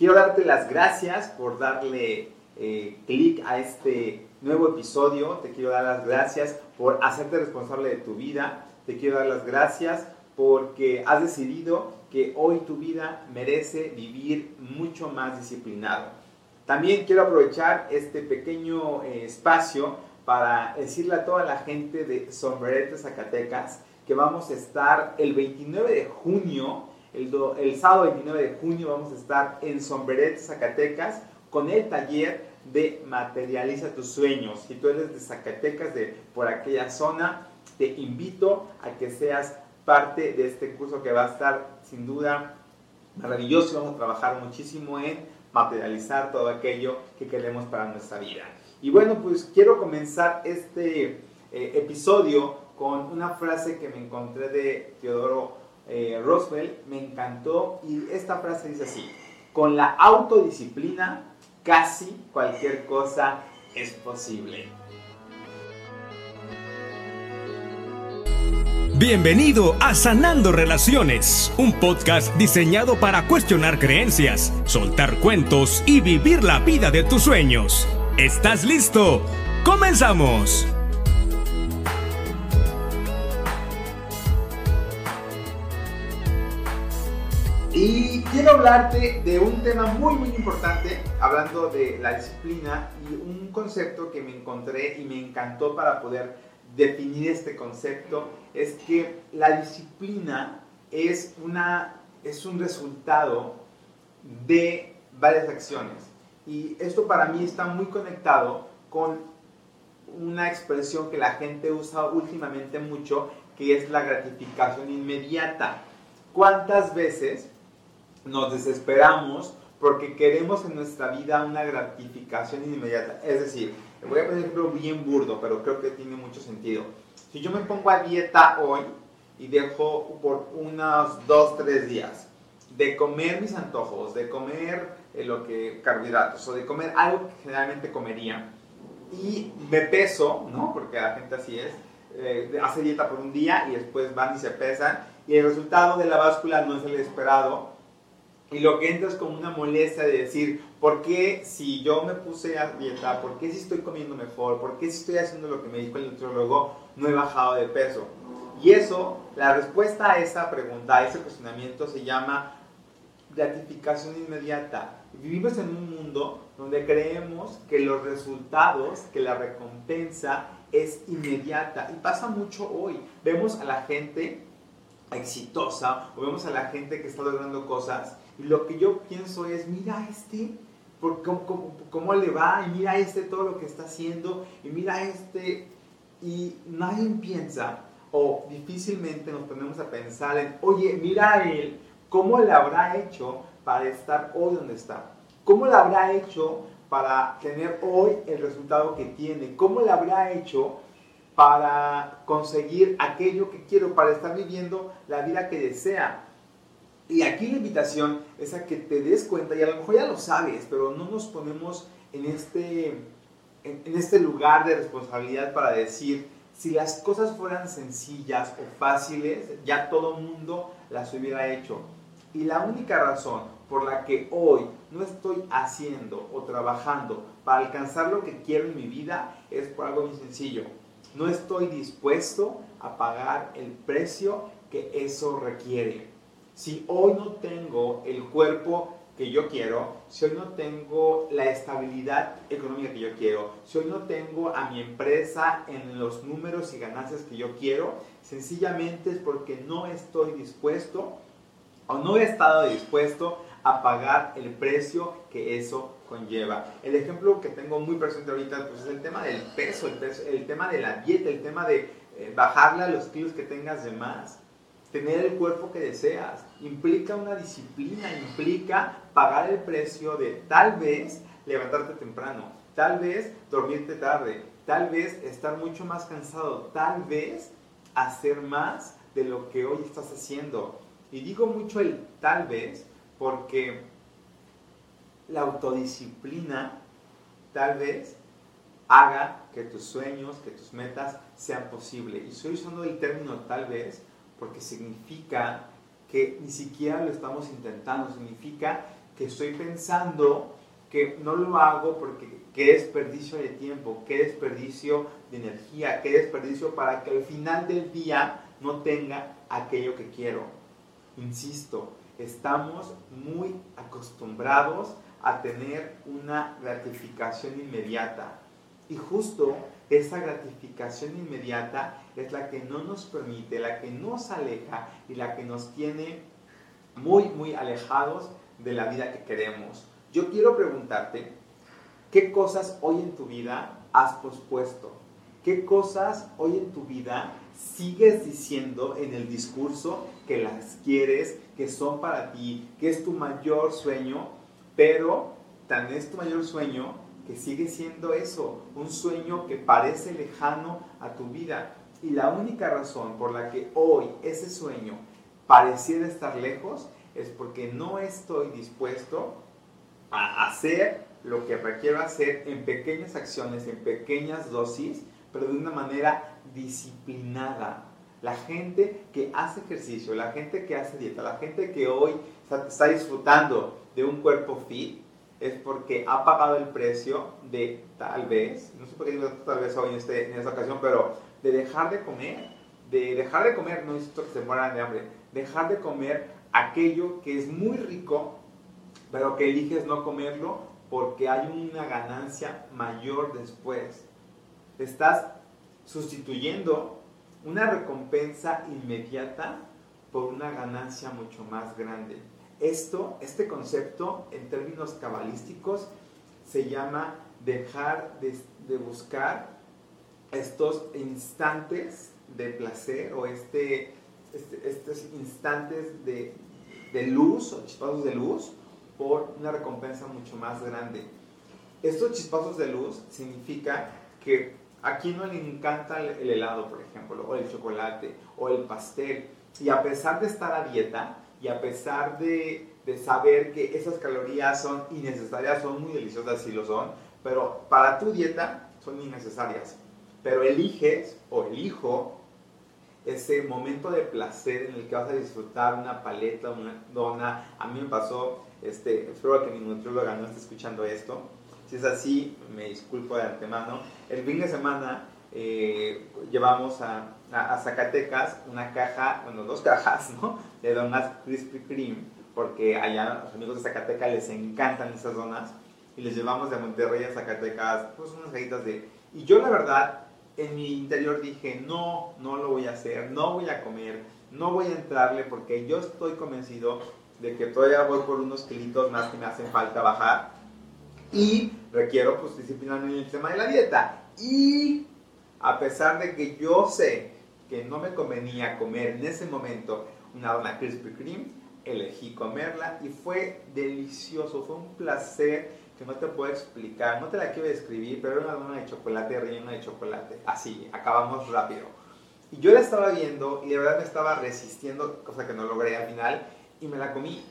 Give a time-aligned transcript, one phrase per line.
[0.00, 5.40] Quiero darte las gracias por darle eh, clic a este nuevo episodio.
[5.42, 8.64] Te quiero dar las gracias por hacerte responsable de tu vida.
[8.86, 15.10] Te quiero dar las gracias porque has decidido que hoy tu vida merece vivir mucho
[15.10, 16.06] más disciplinado.
[16.64, 22.96] También quiero aprovechar este pequeño eh, espacio para decirle a toda la gente de Sombrerete
[22.96, 29.12] Zacatecas que vamos a estar el 29 de junio, el, sábado 29 de junio vamos
[29.12, 34.60] a estar en Sombrerete Zacatecas con el taller de Materializa tus sueños.
[34.68, 40.34] Si tú eres de Zacatecas, de por aquella zona, te invito a que seas parte
[40.34, 42.54] de este curso que va a estar sin duda
[43.16, 43.80] maravilloso.
[43.80, 45.18] Vamos a trabajar muchísimo en
[45.52, 48.44] materializar todo aquello que queremos para nuestra vida.
[48.82, 51.20] Y bueno, pues quiero comenzar este
[51.52, 55.59] eh, episodio con una frase que me encontré de Teodoro
[55.90, 56.86] eh, Roosevelt.
[56.86, 59.10] Me encantó y esta frase dice así,
[59.52, 61.24] con la autodisciplina
[61.62, 63.40] casi cualquier cosa
[63.74, 64.68] es posible.
[69.00, 76.58] Bienvenido a Sanando Relaciones, un podcast diseñado para cuestionar creencias, soltar cuentos y vivir la
[76.58, 77.88] vida de tus sueños.
[78.18, 79.22] ¿Estás listo?
[79.64, 80.66] ¡Comenzamos!
[87.82, 93.48] Y quiero hablarte de un tema muy muy importante, hablando de la disciplina y un
[93.52, 96.36] concepto que me encontré y me encantó para poder
[96.76, 103.54] definir este concepto, es que la disciplina es, una, es un resultado
[104.46, 106.02] de varias acciones.
[106.46, 109.20] Y esto para mí está muy conectado con
[110.18, 115.78] una expresión que la gente usa últimamente mucho, que es la gratificación inmediata.
[116.34, 117.48] ¿Cuántas veces
[118.24, 123.20] nos desesperamos porque queremos en nuestra vida una gratificación inmediata.
[123.24, 123.74] Es decir,
[124.06, 126.84] voy a poner un ejemplo bien burdo, pero creo que tiene mucho sentido.
[127.32, 128.80] Si yo me pongo a dieta hoy
[129.38, 132.28] y dejo por unos 2, 3 días
[132.76, 137.42] de comer mis antojos, de comer eh, lo que carbohidratos o de comer algo que
[137.42, 138.52] generalmente comería
[139.12, 140.72] y me peso, ¿no?
[140.72, 141.72] Porque la gente así es,
[142.14, 145.98] eh, hace dieta por un día y después van y se pesan y el resultado
[145.98, 147.70] de la báscula no es el esperado
[148.50, 152.14] y lo que entra es como una molestia de decir, ¿por qué si yo me
[152.14, 155.62] puse a dieta, por qué si estoy comiendo mejor, por qué si estoy haciendo lo
[155.62, 158.08] que me dijo el nutriólogo, no he bajado de peso?
[158.62, 162.56] Y eso, la respuesta a esa pregunta, a ese cuestionamiento se llama
[163.34, 164.98] gratificación inmediata.
[165.12, 171.88] Vivimos en un mundo donde creemos que los resultados, que la recompensa es inmediata.
[171.92, 173.00] Y pasa mucho hoy.
[173.24, 174.42] Vemos a la gente
[175.12, 179.46] exitosa o vemos a la gente que está logrando cosas y lo que yo pienso
[179.46, 180.52] es, mira este,
[181.00, 185.68] cómo, cómo, le va, y mira este todo lo que está haciendo, y mira este,
[186.22, 187.80] y nadie piensa,
[188.12, 191.78] o difícilmente nos ponemos a pensar en, oye, mira él,
[192.08, 195.12] cómo le habrá hecho para estar hoy donde está,
[195.44, 200.80] cómo le habrá hecho para tener hoy el resultado que tiene, cómo le habrá hecho
[201.34, 206.24] para conseguir aquello que quiero, para estar viviendo la vida que desea.
[207.10, 210.06] Y aquí la invitación es a que te des cuenta, y a lo mejor ya
[210.06, 212.98] lo sabes, pero no nos ponemos en este,
[213.64, 219.90] en, este lugar de responsabilidad para decir, si las cosas fueran sencillas o fáciles, ya
[219.90, 221.82] todo mundo las hubiera hecho.
[222.32, 228.10] Y la única razón por la que hoy no estoy haciendo o trabajando para alcanzar
[228.10, 230.64] lo que quiero en mi vida es por algo muy sencillo.
[231.14, 236.09] No estoy dispuesto a pagar el precio que eso requiere
[236.60, 242.34] si hoy no tengo el cuerpo que yo quiero, si hoy no tengo la estabilidad
[242.50, 246.78] económica que yo quiero, si hoy no tengo a mi empresa en los números y
[246.78, 251.16] ganancias que yo quiero, sencillamente es porque no estoy dispuesto
[251.86, 256.66] o no he estado dispuesto a pagar el precio que eso conlleva.
[256.82, 260.70] El ejemplo que tengo muy presente ahorita pues, es el tema del peso, el, tema
[260.70, 264.40] de la dieta, el tema de eh, bajarle a los kilos que tengas de más
[264.92, 266.44] tener el cuerpo que deseas.
[266.60, 273.94] Implica una disciplina, implica pagar el precio de tal vez levantarte temprano, tal vez dormirte
[273.94, 277.52] tarde, tal vez estar mucho más cansado, tal vez
[277.94, 280.80] hacer más de lo que hoy estás haciendo.
[281.12, 282.86] Y digo mucho el tal vez
[283.18, 283.82] porque
[285.28, 286.78] la autodisciplina
[287.52, 288.16] tal vez
[288.88, 292.24] haga que tus sueños, que tus metas sean posibles.
[292.24, 294.02] Y estoy usando el término tal vez
[294.40, 295.66] porque significa
[296.10, 300.56] que ni siquiera lo estamos intentando, significa que estoy pensando
[300.90, 306.74] que no lo hago porque qué desperdicio de tiempo, qué desperdicio de energía, qué desperdicio
[306.74, 310.42] para que al final del día no tenga aquello que quiero.
[311.16, 312.94] Insisto, estamos
[313.24, 318.40] muy acostumbrados a tener una gratificación inmediata.
[318.88, 319.56] Y justo
[319.90, 325.34] esa gratificación inmediata es la que no nos permite, la que nos aleja y la
[325.34, 326.22] que nos tiene
[326.94, 329.84] muy, muy alejados de la vida que queremos.
[330.12, 331.32] Yo quiero preguntarte,
[332.12, 334.92] ¿qué cosas hoy en tu vida has pospuesto?
[335.44, 341.68] ¿Qué cosas hoy en tu vida sigues diciendo en el discurso que las quieres, que
[341.68, 344.28] son para ti, que es tu mayor sueño,
[344.76, 345.34] pero
[345.66, 346.94] tan es tu mayor sueño
[347.30, 351.76] que sigue siendo eso, un sueño que parece lejano a tu vida.
[352.02, 354.94] Y la única razón por la que hoy ese sueño
[355.46, 359.36] pareciera estar lejos es porque no estoy dispuesto
[360.10, 365.70] a hacer lo que requiero hacer en pequeñas acciones, en pequeñas dosis, pero de una
[365.70, 367.84] manera disciplinada.
[368.22, 372.12] La gente que hace ejercicio, la gente que hace dieta, la gente que hoy
[372.50, 375.00] está, disfrutando de un cuerpo fit,
[375.40, 379.60] es porque ha pagado el precio de tal vez, no sé por qué digo tal
[379.60, 382.50] vez hoy en, este, en esta ocasión, pero de dejar de comer,
[382.90, 385.02] de dejar de comer, no necesito que se mueran de hambre,
[385.32, 388.38] dejar de comer aquello que es muy rico,
[389.10, 394.06] pero que eliges no comerlo porque hay una ganancia mayor después.
[394.78, 395.26] Estás
[395.84, 397.00] sustituyendo
[397.44, 399.60] una recompensa inmediata
[400.12, 402.20] por una ganancia mucho más grande.
[402.60, 405.88] Esto, este concepto en términos cabalísticos
[406.46, 407.14] se llama
[407.44, 409.48] dejar de, buscar
[410.30, 413.94] estos instantes de placer o este,
[414.34, 416.34] este estos instantes de,
[416.92, 418.52] de luz o chispazos de luz
[418.98, 421.04] por una recompensa mucho más grande.
[421.82, 423.90] Estos chispazos de luz significa
[424.22, 428.64] que a quien no le encanta el helado, por ejemplo, o el chocolate, o el
[428.64, 429.28] pastel,
[429.58, 433.94] y a pesar de estar a dieta, y a pesar de, de saber que esas
[433.94, 436.90] calorías son innecesarias, son muy deliciosas, sí lo son,
[437.22, 439.76] pero para tu dieta son innecesarias.
[440.22, 442.20] Pero eliges o elijo
[443.06, 447.54] ese momento de placer en el que vas a disfrutar una paleta, una dona.
[447.58, 451.22] A mí me pasó, este, espero que mi nutrióloga no esté escuchando esto.
[451.68, 453.80] Si es así, me disculpo de antemano.
[454.08, 460.38] El fin de semana eh, llevamos a, a, Zacatecas una caja, bueno, dos cajas, ¿no?
[460.62, 462.04] De donas Krispy Kreme,
[462.34, 465.52] porque allá los amigos de Zacatecas les encantan esas donas.
[465.96, 468.88] Y les llevamos de Monterrey a Zacatecas, pues unas galletas de...
[469.12, 470.00] Y yo la verdad
[470.36, 474.52] en mi interior dije, no, no lo voy a hacer, no voy a comer, no
[474.52, 476.80] voy a entrarle porque yo estoy convencido
[477.20, 480.30] de que todavía voy por unos kilitos más que me hacen falta bajar
[481.12, 484.02] y requiero pues disciplinarme en el tema de la dieta.
[484.18, 484.86] Y
[485.40, 487.12] a pesar de que yo sé
[487.50, 491.32] que no me convenía comer en ese momento una dona Krispy Kreme,
[491.64, 497.16] elegí comerla y fue delicioso, fue un placer que no te puedo explicar, no te
[497.16, 500.20] la quiero describir, pero era una dona de chocolate rellena de chocolate.
[500.26, 501.66] Así, acabamos rápido.
[502.30, 505.76] Y yo la estaba viendo y de verdad me estaba resistiendo, cosa que no logré
[505.76, 506.22] al final,
[506.60, 507.24] y me la comí.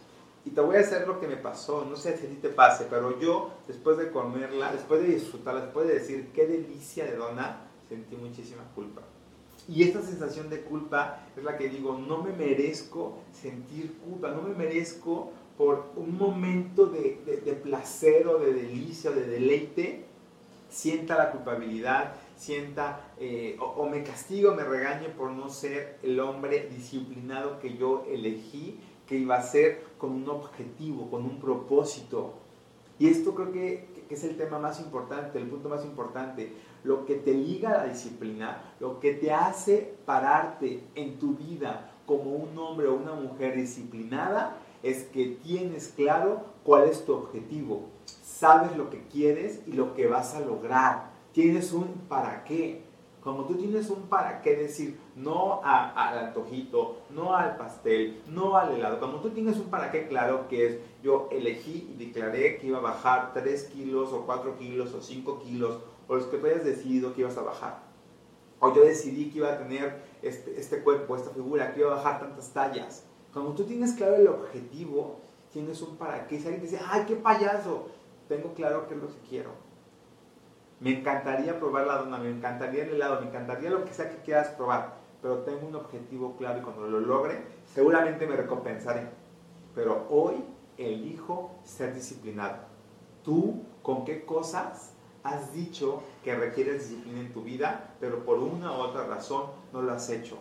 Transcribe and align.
Y 0.44 0.50
te 0.50 0.60
voy 0.60 0.76
a 0.76 0.82
hacer 0.82 1.08
lo 1.08 1.20
que 1.22 1.28
me 1.28 1.38
pasó, 1.38 1.86
no 1.90 1.96
sé 1.96 2.18
si 2.18 2.26
a 2.26 2.30
ti 2.30 2.36
te 2.36 2.50
pase, 2.50 2.88
pero 2.90 3.20
yo 3.20 3.52
después 3.68 3.98
de 3.98 4.12
comerla, 4.12 4.74
después 4.74 5.02
de 5.02 5.08
disfrutarla, 5.08 5.62
después 5.62 5.88
de 5.88 5.94
decir 5.94 6.32
qué 6.34 6.46
delicia 6.46 7.06
de 7.06 7.16
dona, 7.16 7.68
sentí 7.88 8.18
muchísima 8.18 8.64
culpa. 8.76 9.02
Y 9.68 9.84
esta 9.84 10.02
sensación 10.02 10.50
de 10.50 10.62
culpa 10.62 11.20
es 11.38 11.44
la 11.44 11.58
que 11.58 11.70
digo, 11.70 11.98
no 11.98 12.24
me 12.24 12.32
merezco 12.32 13.20
sentir 13.32 13.94
culpa, 14.04 14.32
no 14.32 14.42
me 14.42 14.56
merezco 14.56 15.32
por 15.58 15.92
un 15.98 16.18
momento 16.18 16.86
de, 16.86 17.20
placer 17.62 18.28
o 18.28 18.40
de 18.40 18.54
delicia 18.54 19.12
o 19.12 19.14
de 19.14 19.28
deleite, 19.28 20.06
sienta 20.70 21.18
la 21.18 21.32
culpabilidad, 21.32 22.14
sienta 22.38 23.12
eh, 23.20 23.58
o, 23.60 23.86
me 23.90 24.04
castigo, 24.04 24.56
me 24.56 24.64
regañe 24.64 25.10
por 25.10 25.32
no 25.32 25.50
ser 25.50 26.00
el 26.02 26.20
hombre 26.22 26.70
disciplinado 26.70 27.60
que 27.60 27.76
yo 27.76 28.06
elegí, 28.10 28.80
que 29.06 29.18
iba 29.18 29.36
a 29.36 29.44
ser 29.44 29.84
con 29.98 30.12
un 30.12 30.30
objetivo, 30.30 31.10
con 31.12 31.26
un 31.26 31.42
propósito. 31.42 32.36
Y 32.98 33.08
esto 33.10 33.36
creo 33.36 33.52
que, 33.52 34.06
que 34.08 34.16
es 34.16 34.24
el 34.24 34.38
tema 34.38 34.60
más 34.60 34.80
importante, 34.80 35.40
el 35.40 35.48
punto 35.48 35.68
más 35.68 35.84
importante. 35.84 36.54
Lo 36.90 37.06
que 37.06 37.14
te 37.14 37.36
liga 37.36 37.70
a 37.70 37.86
la 37.86 37.94
disciplina, 37.94 38.64
lo 38.80 39.00
que 39.00 39.14
te 39.14 39.32
hace 39.32 39.94
pararte 40.08 40.88
en 40.96 41.20
tu 41.20 41.36
vida 41.36 41.92
como 42.08 42.32
un 42.32 42.58
hombre 42.58 42.88
o 42.88 42.96
una 42.96 43.14
mujer 43.14 43.56
disciplinada, 43.56 44.58
es 44.82 45.04
que 45.04 45.38
tienes 45.44 45.90
claro 45.90 46.46
cuál 46.64 46.90
es 46.90 47.06
tu 47.06 47.14
objetivo, 47.14 47.84
sabes 48.24 48.76
lo 48.76 48.90
que 48.90 49.04
quieres 49.04 49.62
y 49.68 49.74
lo 49.74 49.94
que 49.94 50.08
vas 50.08 50.34
a 50.34 50.40
lograr, 50.40 51.12
tienes 51.32 51.74
un 51.74 51.90
para 52.10 52.44
qué. 52.44 52.82
Como 53.22 53.46
tú 53.46 53.56
tienes 53.56 53.90
un 53.90 54.04
para 54.04 54.42
qué 54.42 54.56
decir 54.56 54.98
no 55.16 55.62
al 55.64 56.18
antojito, 56.18 56.98
no 57.10 57.36
al 57.36 57.58
pastel, 57.58 58.22
no 58.28 58.56
al 58.56 58.74
helado, 58.76 59.00
cuando 59.00 59.20
tú 59.20 59.32
tienes 59.32 59.58
un 59.58 59.66
para 59.66 59.92
qué 59.92 60.08
claro 60.08 60.48
que 60.48 60.68
es 60.68 60.80
yo 61.04 61.28
elegí 61.32 61.90
y 61.94 62.06
declaré 62.06 62.58
que 62.58 62.68
iba 62.68 62.78
a 62.78 62.82
bajar 62.82 63.34
3 63.34 63.64
kilos 63.66 64.14
o 64.14 64.26
4 64.26 64.58
kilos 64.58 64.94
o 64.94 65.02
5 65.02 65.40
kilos 65.40 65.80
o 66.08 66.16
los 66.16 66.26
que 66.28 66.38
tú 66.38 66.46
hayas 66.46 66.64
decidido 66.64 67.14
que 67.14 67.22
ibas 67.22 67.38
a 67.38 67.42
bajar. 67.42 67.84
O 68.62 68.74
yo 68.74 68.84
decidí 68.84 69.30
que 69.30 69.40
iba 69.40 69.54
a 69.54 69.58
tener 69.58 70.02
este, 70.22 70.60
este 70.60 70.82
cuerpo, 70.82 71.16
esta 71.16 71.30
figura, 71.32 71.74
que 71.74 71.82
iba 71.82 71.92
a 71.92 71.96
bajar 71.96 72.20
tantas 72.20 72.52
tallas 72.52 73.06
cuando 73.34 73.54
tú 73.54 73.64
tienes 73.64 73.94
claro 73.94 74.16
el 74.16 74.28
objetivo, 74.28 75.20
tienes 75.52 75.82
un 75.82 75.98
para 75.98 76.28
qué. 76.28 76.40
Si 76.40 76.48
alguien 76.48 76.62
te 76.62 76.72
dice, 76.72 76.84
¡ay, 76.88 77.06
qué 77.08 77.16
payaso! 77.16 77.88
Tengo 78.28 78.54
claro 78.54 78.88
qué 78.88 78.96
es 78.96 79.02
lo 79.02 79.08
que 79.08 79.20
quiero. 79.30 79.52
Me 80.80 81.00
encantaría 81.00 81.60
probar 81.60 81.88
la 81.88 81.98
dona, 81.98 82.18
me 82.18 82.30
encantaría 82.30 82.84
el 82.84 82.94
helado, 82.96 83.20
me 83.20 83.28
encantaría 83.28 83.70
lo 83.70 83.84
que 83.84 83.94
sea 83.94 84.10
que 84.10 84.22
quieras 84.24 84.48
probar, 84.50 84.96
pero 85.22 85.40
tengo 85.40 85.68
un 85.68 85.76
objetivo 85.76 86.38
claro 86.38 86.60
y 86.60 86.62
cuando 86.62 86.88
lo 86.88 87.02
logre, 87.02 87.44
seguramente 87.74 88.26
me 88.26 88.38
recompensaré. 88.38 89.10
Pero 89.76 90.08
hoy 90.10 90.36
elijo 90.78 91.52
ser 91.66 91.94
disciplinado. 91.94 92.60
¿Tú 93.24 93.64
con 93.82 94.06
qué 94.06 94.26
cosas 94.26 94.94
has 95.24 95.54
dicho 95.54 96.02
que 96.24 96.36
requieres 96.36 96.88
disciplina 96.88 97.20
en 97.20 97.34
tu 97.34 97.44
vida, 97.44 97.96
pero 98.00 98.24
por 98.24 98.40
una 98.40 98.72
u 98.72 98.76
otra 98.76 99.06
razón 99.06 99.48
no 99.74 99.82
lo 99.82 99.92
has 99.92 100.10
hecho? 100.10 100.38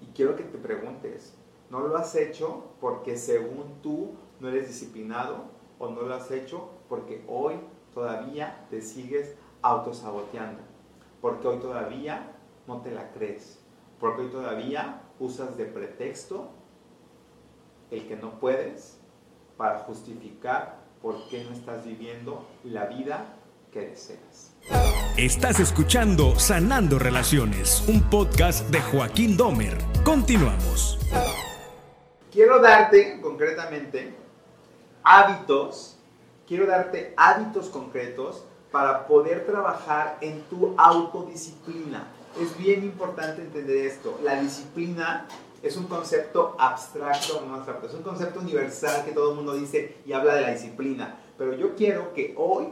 Y 0.00 0.06
quiero 0.14 0.36
que 0.36 0.44
te 0.44 0.56
preguntes, 0.56 1.34
¿no 1.68 1.80
lo 1.80 1.98
has 1.98 2.14
hecho 2.16 2.64
porque 2.80 3.18
según 3.18 3.82
tú 3.82 4.14
no 4.40 4.48
eres 4.48 4.68
disciplinado 4.68 5.44
o 5.78 5.90
no 5.90 6.00
lo 6.02 6.14
has 6.14 6.30
hecho 6.30 6.70
porque 6.88 7.22
hoy 7.28 7.56
todavía 7.94 8.66
te 8.70 8.80
sigues 8.82 9.34
autosaboteando? 9.62 10.62
Porque 11.20 11.48
hoy 11.48 11.58
todavía 11.58 12.32
no 12.66 12.80
te 12.80 12.90
la 12.90 13.10
crees. 13.12 13.58
Porque 13.98 14.22
hoy 14.22 14.28
todavía 14.28 15.02
usas 15.18 15.56
de 15.56 15.66
pretexto 15.66 16.48
el 17.90 18.06
que 18.06 18.16
no 18.16 18.38
puedes 18.40 18.98
para 19.56 19.80
justificar 19.80 20.78
por 21.02 21.28
qué 21.28 21.44
no 21.44 21.52
estás 21.52 21.84
viviendo 21.84 22.46
la 22.64 22.86
vida 22.86 23.36
que 23.72 23.80
deseas. 23.80 24.54
Estás 25.16 25.60
escuchando 25.60 26.38
Sanando 26.38 26.98
Relaciones, 26.98 27.84
un 27.88 28.02
podcast 28.08 28.68
de 28.70 28.80
Joaquín 28.80 29.36
Domer. 29.36 29.76
Continuamos. 30.04 30.98
Quiero 32.30 32.60
darte 32.60 33.20
concretamente 33.20 34.14
hábitos, 35.02 35.98
quiero 36.50 36.66
darte 36.66 37.14
hábitos 37.16 37.68
concretos 37.68 38.42
para 38.72 39.06
poder 39.06 39.46
trabajar 39.46 40.18
en 40.20 40.40
tu 40.50 40.74
autodisciplina. 40.76 42.08
Es 42.42 42.58
bien 42.58 42.82
importante 42.82 43.40
entender 43.40 43.86
esto. 43.86 44.18
La 44.24 44.40
disciplina 44.40 45.28
es 45.62 45.76
un 45.76 45.84
concepto 45.84 46.56
abstracto, 46.58 47.44
no 47.46 47.54
abstracto, 47.54 47.86
es 47.86 47.94
un 47.94 48.02
concepto 48.02 48.40
universal 48.40 49.04
que 49.04 49.12
todo 49.12 49.30
el 49.30 49.36
mundo 49.36 49.54
dice 49.54 49.98
y 50.04 50.12
habla 50.12 50.34
de 50.34 50.40
la 50.40 50.50
disciplina. 50.50 51.20
Pero 51.38 51.54
yo 51.54 51.76
quiero 51.76 52.12
que 52.14 52.34
hoy 52.36 52.66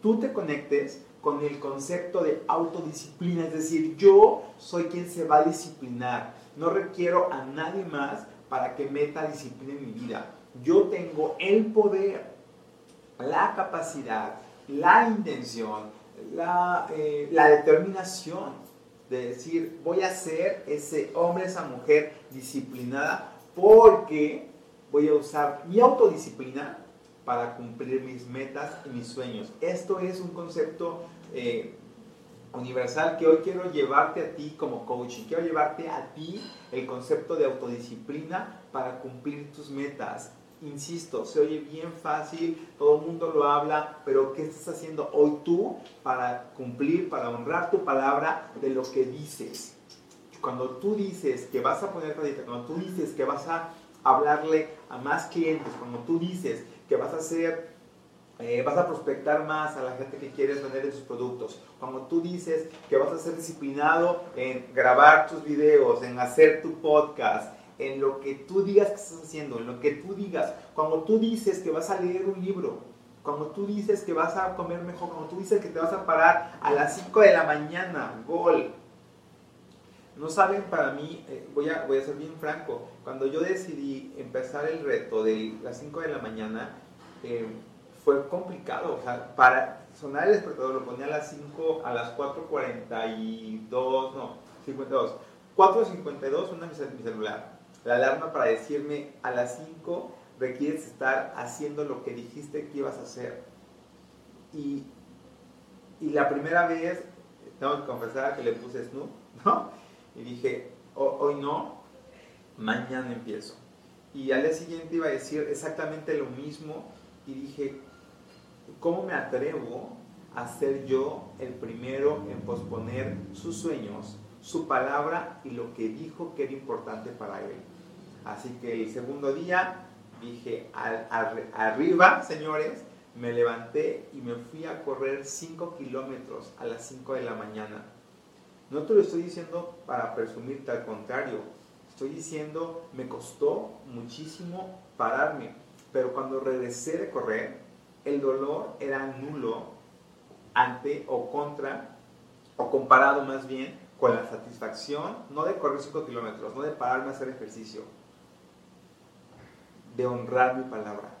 tú 0.00 0.20
te 0.20 0.32
conectes 0.32 1.02
con 1.20 1.42
el 1.42 1.58
concepto 1.58 2.22
de 2.22 2.40
autodisciplina, 2.46 3.46
es 3.46 3.52
decir, 3.52 3.96
yo 3.96 4.44
soy 4.58 4.84
quien 4.84 5.10
se 5.10 5.24
va 5.24 5.38
a 5.38 5.44
disciplinar. 5.44 6.34
No 6.56 6.70
requiero 6.70 7.32
a 7.32 7.44
nadie 7.44 7.84
más 7.84 8.28
para 8.48 8.76
que 8.76 8.88
meta 8.88 9.26
disciplina 9.26 9.72
en 9.72 9.86
mi 9.86 9.92
vida. 9.92 10.36
Yo 10.62 10.84
tengo 10.84 11.34
el 11.40 11.66
poder, 11.72 12.33
la 13.18 13.54
capacidad, 13.54 14.34
la 14.68 15.08
intención, 15.08 15.90
la, 16.34 16.86
eh, 16.90 17.28
la 17.32 17.48
determinación 17.48 18.52
de 19.10 19.28
decir, 19.28 19.80
voy 19.84 20.02
a 20.02 20.10
ser 20.10 20.64
ese 20.66 21.10
hombre, 21.14 21.44
esa 21.44 21.64
mujer 21.64 22.14
disciplinada, 22.30 23.32
porque 23.54 24.48
voy 24.90 25.08
a 25.08 25.14
usar 25.14 25.64
mi 25.68 25.80
autodisciplina 25.80 26.78
para 27.24 27.56
cumplir 27.56 28.02
mis 28.02 28.26
metas 28.26 28.72
y 28.86 28.90
mis 28.90 29.06
sueños. 29.06 29.52
Esto 29.60 30.00
es 30.00 30.20
un 30.20 30.28
concepto 30.28 31.02
eh, 31.32 31.74
universal 32.52 33.16
que 33.18 33.26
hoy 33.26 33.38
quiero 33.38 33.70
llevarte 33.72 34.20
a 34.20 34.36
ti 34.36 34.54
como 34.58 34.84
coach. 34.86 35.26
Quiero 35.26 35.42
llevarte 35.42 35.88
a 35.88 36.12
ti 36.14 36.40
el 36.72 36.86
concepto 36.86 37.36
de 37.36 37.46
autodisciplina 37.46 38.60
para 38.72 39.00
cumplir 39.00 39.52
tus 39.52 39.70
metas. 39.70 40.32
Insisto, 40.64 41.26
se 41.26 41.40
oye 41.40 41.58
bien 41.58 41.92
fácil, 41.92 42.68
todo 42.78 42.98
el 42.98 43.06
mundo 43.06 43.30
lo 43.34 43.44
habla, 43.44 43.98
pero 44.06 44.32
¿qué 44.32 44.44
estás 44.44 44.74
haciendo 44.74 45.10
hoy 45.12 45.40
tú 45.44 45.76
para 46.02 46.54
cumplir, 46.56 47.10
para 47.10 47.28
honrar 47.28 47.70
tu 47.70 47.84
palabra 47.84 48.50
de 48.62 48.70
lo 48.70 48.82
que 48.82 49.04
dices? 49.04 49.76
Cuando 50.40 50.70
tú 50.70 50.94
dices 50.94 51.48
que 51.52 51.60
vas 51.60 51.82
a 51.82 51.92
poner 51.92 52.14
crédito, 52.14 52.44
cuando 52.46 52.64
tú 52.64 52.76
dices 52.76 53.12
que 53.12 53.24
vas 53.24 53.46
a 53.46 53.74
hablarle 54.04 54.70
a 54.88 54.96
más 54.96 55.26
clientes, 55.26 55.70
cuando 55.78 55.98
tú 55.98 56.18
dices 56.18 56.64
que 56.88 56.96
vas 56.96 57.12
a 57.12 57.18
hacer, 57.18 57.74
eh, 58.38 58.62
vas 58.62 58.78
a 58.78 58.86
prospectar 58.86 59.44
más 59.44 59.76
a 59.76 59.82
la 59.82 59.92
gente 59.96 60.16
que 60.16 60.30
quieres 60.30 60.62
vender 60.62 60.90
tus 60.90 61.00
productos, 61.00 61.60
cuando 61.78 62.06
tú 62.06 62.22
dices 62.22 62.70
que 62.88 62.96
vas 62.96 63.12
a 63.12 63.18
ser 63.18 63.36
disciplinado 63.36 64.22
en 64.34 64.72
grabar 64.72 65.28
tus 65.28 65.44
videos, 65.44 66.02
en 66.02 66.18
hacer 66.18 66.62
tu 66.62 66.80
podcast, 66.80 67.52
en 67.78 68.00
lo 68.00 68.20
que 68.20 68.34
tú 68.34 68.62
digas 68.62 68.88
que 68.88 68.94
estás 68.94 69.22
haciendo, 69.22 69.58
en 69.58 69.66
lo 69.66 69.80
que 69.80 69.92
tú 69.92 70.14
digas. 70.14 70.54
Cuando 70.74 71.02
tú 71.02 71.18
dices 71.18 71.60
que 71.60 71.70
vas 71.70 71.90
a 71.90 72.00
leer 72.00 72.26
un 72.26 72.44
libro, 72.44 72.78
cuando 73.22 73.46
tú 73.46 73.66
dices 73.66 74.02
que 74.02 74.12
vas 74.12 74.36
a 74.36 74.54
comer 74.54 74.82
mejor, 74.82 75.08
cuando 75.08 75.28
tú 75.28 75.38
dices 75.38 75.60
que 75.60 75.70
te 75.70 75.78
vas 75.78 75.92
a 75.92 76.04
parar 76.06 76.58
a 76.60 76.72
las 76.72 76.96
5 76.96 77.20
de 77.20 77.32
la 77.32 77.44
mañana, 77.44 78.22
gol. 78.26 78.70
No 80.16 80.28
saben 80.28 80.62
para 80.64 80.92
mí, 80.92 81.24
eh, 81.28 81.48
voy, 81.54 81.68
a, 81.68 81.86
voy 81.86 81.98
a 81.98 82.04
ser 82.04 82.14
bien 82.14 82.34
franco, 82.38 82.82
cuando 83.02 83.26
yo 83.26 83.40
decidí 83.40 84.14
empezar 84.16 84.68
el 84.68 84.84
reto 84.84 85.24
de 85.24 85.58
las 85.62 85.78
5 85.78 86.02
de 86.02 86.08
la 86.08 86.18
mañana, 86.18 86.76
eh, 87.24 87.46
fue 88.04 88.28
complicado. 88.28 88.98
O 89.00 89.02
sea, 89.02 89.34
para 89.34 89.86
sonar 89.98 90.28
el 90.28 90.34
despertador 90.34 90.74
lo 90.74 90.84
ponía 90.84 91.06
a 91.06 91.10
las 91.10 91.30
5, 91.30 91.82
a 91.84 91.94
las 91.94 92.16
4.42, 92.16 94.14
no, 94.14 94.36
52. 94.64 95.14
4.52 95.56 96.52
una 96.52 96.66
mi 96.66 96.74
celular 96.74 97.53
la 97.84 97.96
alarma 97.96 98.32
para 98.32 98.46
decirme 98.46 99.12
a 99.22 99.30
las 99.30 99.58
5 99.58 100.14
requieres 100.38 100.86
estar 100.86 101.34
haciendo 101.36 101.84
lo 101.84 102.02
que 102.02 102.14
dijiste 102.14 102.68
que 102.68 102.78
ibas 102.78 102.98
a 102.98 103.02
hacer. 103.02 103.44
Y, 104.52 104.84
y 106.00 106.10
la 106.10 106.28
primera 106.28 106.66
vez, 106.66 107.04
tengo 107.58 107.80
que 107.80 107.86
confesar 107.86 108.36
que 108.36 108.42
le 108.42 108.52
puse 108.52 108.84
Snoop, 108.84 109.10
¿no? 109.44 109.70
Y 110.16 110.22
dije, 110.22 110.70
hoy 110.94 111.36
no, 111.36 111.82
mañana 112.56 113.12
empiezo. 113.12 113.56
Y 114.14 114.30
al 114.30 114.42
día 114.42 114.52
siguiente 114.52 114.94
iba 114.94 115.06
a 115.06 115.10
decir 115.10 115.46
exactamente 115.50 116.16
lo 116.16 116.26
mismo 116.26 116.84
y 117.26 117.34
dije, 117.34 117.80
¿cómo 118.78 119.02
me 119.02 119.12
atrevo 119.12 119.96
a 120.34 120.46
ser 120.46 120.86
yo 120.86 121.32
el 121.38 121.52
primero 121.54 122.24
en 122.30 122.40
posponer 122.42 123.16
sus 123.32 123.56
sueños, 123.56 124.18
su 124.44 124.68
palabra 124.68 125.40
y 125.42 125.50
lo 125.50 125.72
que 125.72 125.88
dijo 125.88 126.34
que 126.34 126.44
era 126.44 126.52
importante 126.52 127.08
para 127.10 127.40
él? 127.40 127.56
Así 128.26 128.50
que 128.60 128.82
el 128.82 128.92
segundo 128.92 129.32
día 129.32 129.86
dije, 130.20 130.70
arriba, 130.74 132.22
señores, 132.22 132.84
me 133.14 133.32
levanté 133.32 134.08
y 134.12 134.18
me 134.18 134.34
fui 134.34 134.66
a 134.66 134.84
correr 134.84 135.24
5 135.24 135.76
kilómetros 135.78 136.52
a 136.58 136.66
las 136.66 136.86
5 136.86 137.14
de 137.14 137.22
la 137.22 137.34
mañana. 137.34 137.86
No 138.70 138.82
te 138.82 138.92
lo 138.92 139.00
estoy 139.00 139.22
diciendo 139.22 139.78
para 139.86 140.14
presumirte, 140.14 140.70
al 140.70 140.84
contrario, 140.84 141.38
estoy 141.88 142.10
diciendo, 142.10 142.88
me 142.92 143.08
costó 143.08 143.80
muchísimo 143.86 144.80
pararme, 144.98 145.54
pero 145.92 146.12
cuando 146.12 146.40
regresé 146.40 146.98
de 146.98 147.10
correr, 147.10 147.60
el 148.04 148.20
dolor 148.20 148.76
era 148.80 149.06
nulo 149.06 149.68
ante 150.52 151.04
o 151.08 151.30
contra, 151.30 151.96
o 152.56 152.70
comparado 152.70 153.24
más 153.24 153.46
bien, 153.46 153.83
con 153.98 154.14
la 154.14 154.28
satisfacción, 154.28 155.16
no 155.30 155.44
de 155.44 155.56
correr 155.56 155.80
5 155.80 156.06
kilómetros, 156.06 156.54
no 156.54 156.62
de 156.62 156.72
pararme 156.72 157.08
a 157.08 157.14
hacer 157.14 157.28
ejercicio, 157.28 157.82
de 159.96 160.06
honrar 160.06 160.56
mi 160.56 160.64
palabra, 160.64 161.14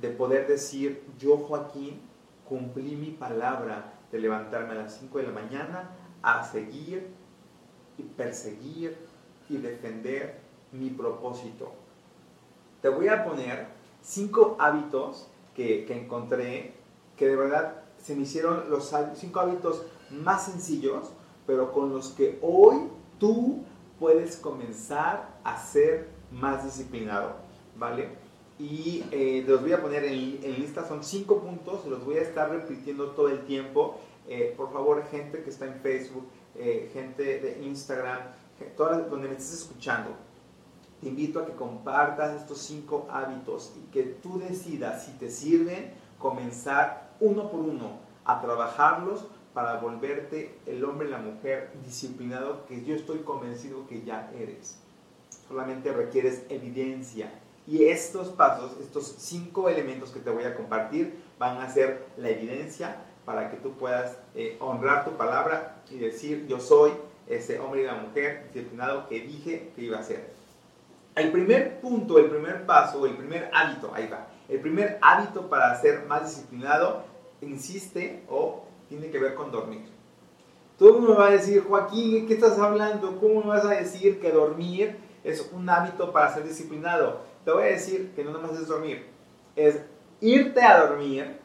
de 0.00 0.10
poder 0.10 0.46
decir, 0.46 1.04
yo 1.18 1.38
Joaquín 1.38 2.00
cumplí 2.48 2.96
mi 2.96 3.10
palabra 3.10 3.94
de 4.10 4.18
levantarme 4.18 4.72
a 4.72 4.82
las 4.82 4.98
5 4.98 5.18
de 5.18 5.24
la 5.24 5.32
mañana 5.32 5.90
a 6.22 6.44
seguir 6.44 7.12
y 7.98 8.02
perseguir 8.02 8.96
y 9.48 9.56
defender 9.58 10.40
mi 10.70 10.90
propósito. 10.90 11.72
Te 12.80 12.88
voy 12.88 13.08
a 13.08 13.24
poner 13.24 13.68
cinco 14.00 14.56
hábitos 14.58 15.28
que, 15.54 15.84
que 15.84 16.00
encontré 16.00 16.74
que 17.16 17.28
de 17.28 17.36
verdad 17.36 17.82
se 17.98 18.16
me 18.16 18.22
hicieron 18.22 18.68
los 18.70 18.92
cinco 19.14 19.40
hábitos 19.40 19.84
más 20.10 20.46
sencillos, 20.46 21.12
pero 21.52 21.70
con 21.70 21.92
los 21.92 22.08
que 22.12 22.38
hoy 22.40 22.88
tú 23.18 23.62
puedes 24.00 24.36
comenzar 24.36 25.28
a 25.44 25.58
ser 25.62 26.08
más 26.30 26.64
disciplinado, 26.64 27.34
¿vale? 27.76 28.08
Y 28.58 29.04
eh, 29.10 29.44
los 29.46 29.60
voy 29.60 29.74
a 29.74 29.82
poner 29.82 30.02
en, 30.04 30.40
lista, 30.40 30.88
son 30.88 31.04
cinco 31.04 31.40
puntos, 31.40 31.84
los 31.84 32.06
voy 32.06 32.16
a 32.16 32.22
estar 32.22 32.48
repitiendo 32.48 33.10
todo 33.10 33.28
el 33.28 33.44
tiempo. 33.44 34.00
Eh, 34.26 34.54
por 34.56 34.72
favor, 34.72 35.04
gente 35.10 35.42
que 35.42 35.50
está 35.50 35.66
en 35.66 35.74
Facebook, 35.74 36.26
eh, 36.54 36.90
gente 36.94 37.22
de 37.22 37.62
Instagram, 37.66 38.20
todas 38.74 39.10
donde 39.10 39.28
me 39.28 39.34
estés 39.34 39.52
escuchando, 39.52 40.08
te 41.02 41.08
invito 41.08 41.40
a 41.40 41.44
que 41.44 41.52
compartas 41.52 42.34
estos 42.40 42.62
cinco 42.62 43.06
hábitos 43.10 43.74
y 43.76 43.90
que 43.92 44.04
tú 44.04 44.38
decidas 44.38 45.04
si 45.04 45.12
te 45.18 45.30
sirven 45.30 45.92
comenzar 46.18 47.10
uno 47.20 47.50
por 47.50 47.60
uno 47.60 47.98
a 48.24 48.40
trabajarlos 48.40 49.26
para 49.54 49.78
volverte 49.78 50.54
el 50.66 50.84
hombre 50.84 51.08
y 51.08 51.10
la 51.10 51.18
mujer 51.18 51.70
disciplinado 51.84 52.66
que 52.66 52.84
yo 52.84 52.94
estoy 52.94 53.18
convencido 53.18 53.86
que 53.86 54.02
ya 54.02 54.30
eres 54.38 54.82
solamente 55.52 55.92
requieres 55.92 56.44
evidencia. 56.48 57.30
Y 57.66 57.84
estos 57.84 58.28
pasos, 58.28 58.72
estos 58.80 59.14
cinco 59.18 59.68
elementos 59.68 60.10
que 60.10 60.20
te 60.20 60.30
voy 60.30 60.44
a 60.44 60.54
compartir, 60.54 61.14
van 61.38 61.58
a 61.58 61.68
ser 61.68 62.06
la 62.16 62.30
evidencia 62.30 62.96
para 63.24 63.50
que 63.50 63.58
tú 63.58 63.72
puedas 63.72 64.16
eh, 64.34 64.56
honrar 64.60 65.04
tu 65.04 65.12
palabra 65.12 65.76
y 65.90 65.98
decir, 65.98 66.46
yo 66.48 66.58
soy 66.58 66.92
ese 67.28 67.60
hombre 67.60 67.82
y 67.82 67.84
la 67.84 67.94
mujer 67.94 68.50
disciplinado 68.52 69.06
que 69.08 69.20
dije 69.20 69.70
que 69.76 69.82
iba 69.82 69.98
a 69.98 70.02
ser. 70.02 70.32
El 71.14 71.30
primer 71.30 71.80
punto, 71.80 72.18
el 72.18 72.30
primer 72.30 72.64
paso, 72.64 73.04
el 73.06 73.14
primer 73.14 73.50
hábito, 73.52 73.92
ahí 73.94 74.08
va. 74.08 74.26
El 74.48 74.60
primer 74.60 74.98
hábito 75.02 75.48
para 75.48 75.78
ser 75.80 76.06
más 76.06 76.24
disciplinado 76.24 77.04
insiste 77.42 78.24
o 78.28 78.64
tiene 78.92 79.10
que 79.10 79.18
ver 79.18 79.34
con 79.34 79.50
dormir. 79.50 79.80
Todo 80.78 80.90
el 80.90 80.94
mundo 80.96 81.16
va 81.16 81.28
a 81.28 81.30
decir, 81.30 81.64
Joaquín, 81.66 82.26
¿qué 82.26 82.34
estás 82.34 82.58
hablando? 82.58 83.18
¿Cómo 83.18 83.40
me 83.40 83.48
vas 83.48 83.64
a 83.64 83.70
decir 83.70 84.20
que 84.20 84.30
dormir 84.30 84.98
es 85.24 85.48
un 85.50 85.68
hábito 85.70 86.12
para 86.12 86.34
ser 86.34 86.44
disciplinado? 86.44 87.20
Te 87.44 87.52
voy 87.52 87.62
a 87.62 87.66
decir 87.66 88.12
que 88.14 88.22
no 88.22 88.32
nomás 88.32 88.52
es 88.52 88.68
dormir, 88.68 89.06
es 89.56 89.80
irte 90.20 90.62
a 90.62 90.86
dormir 90.86 91.38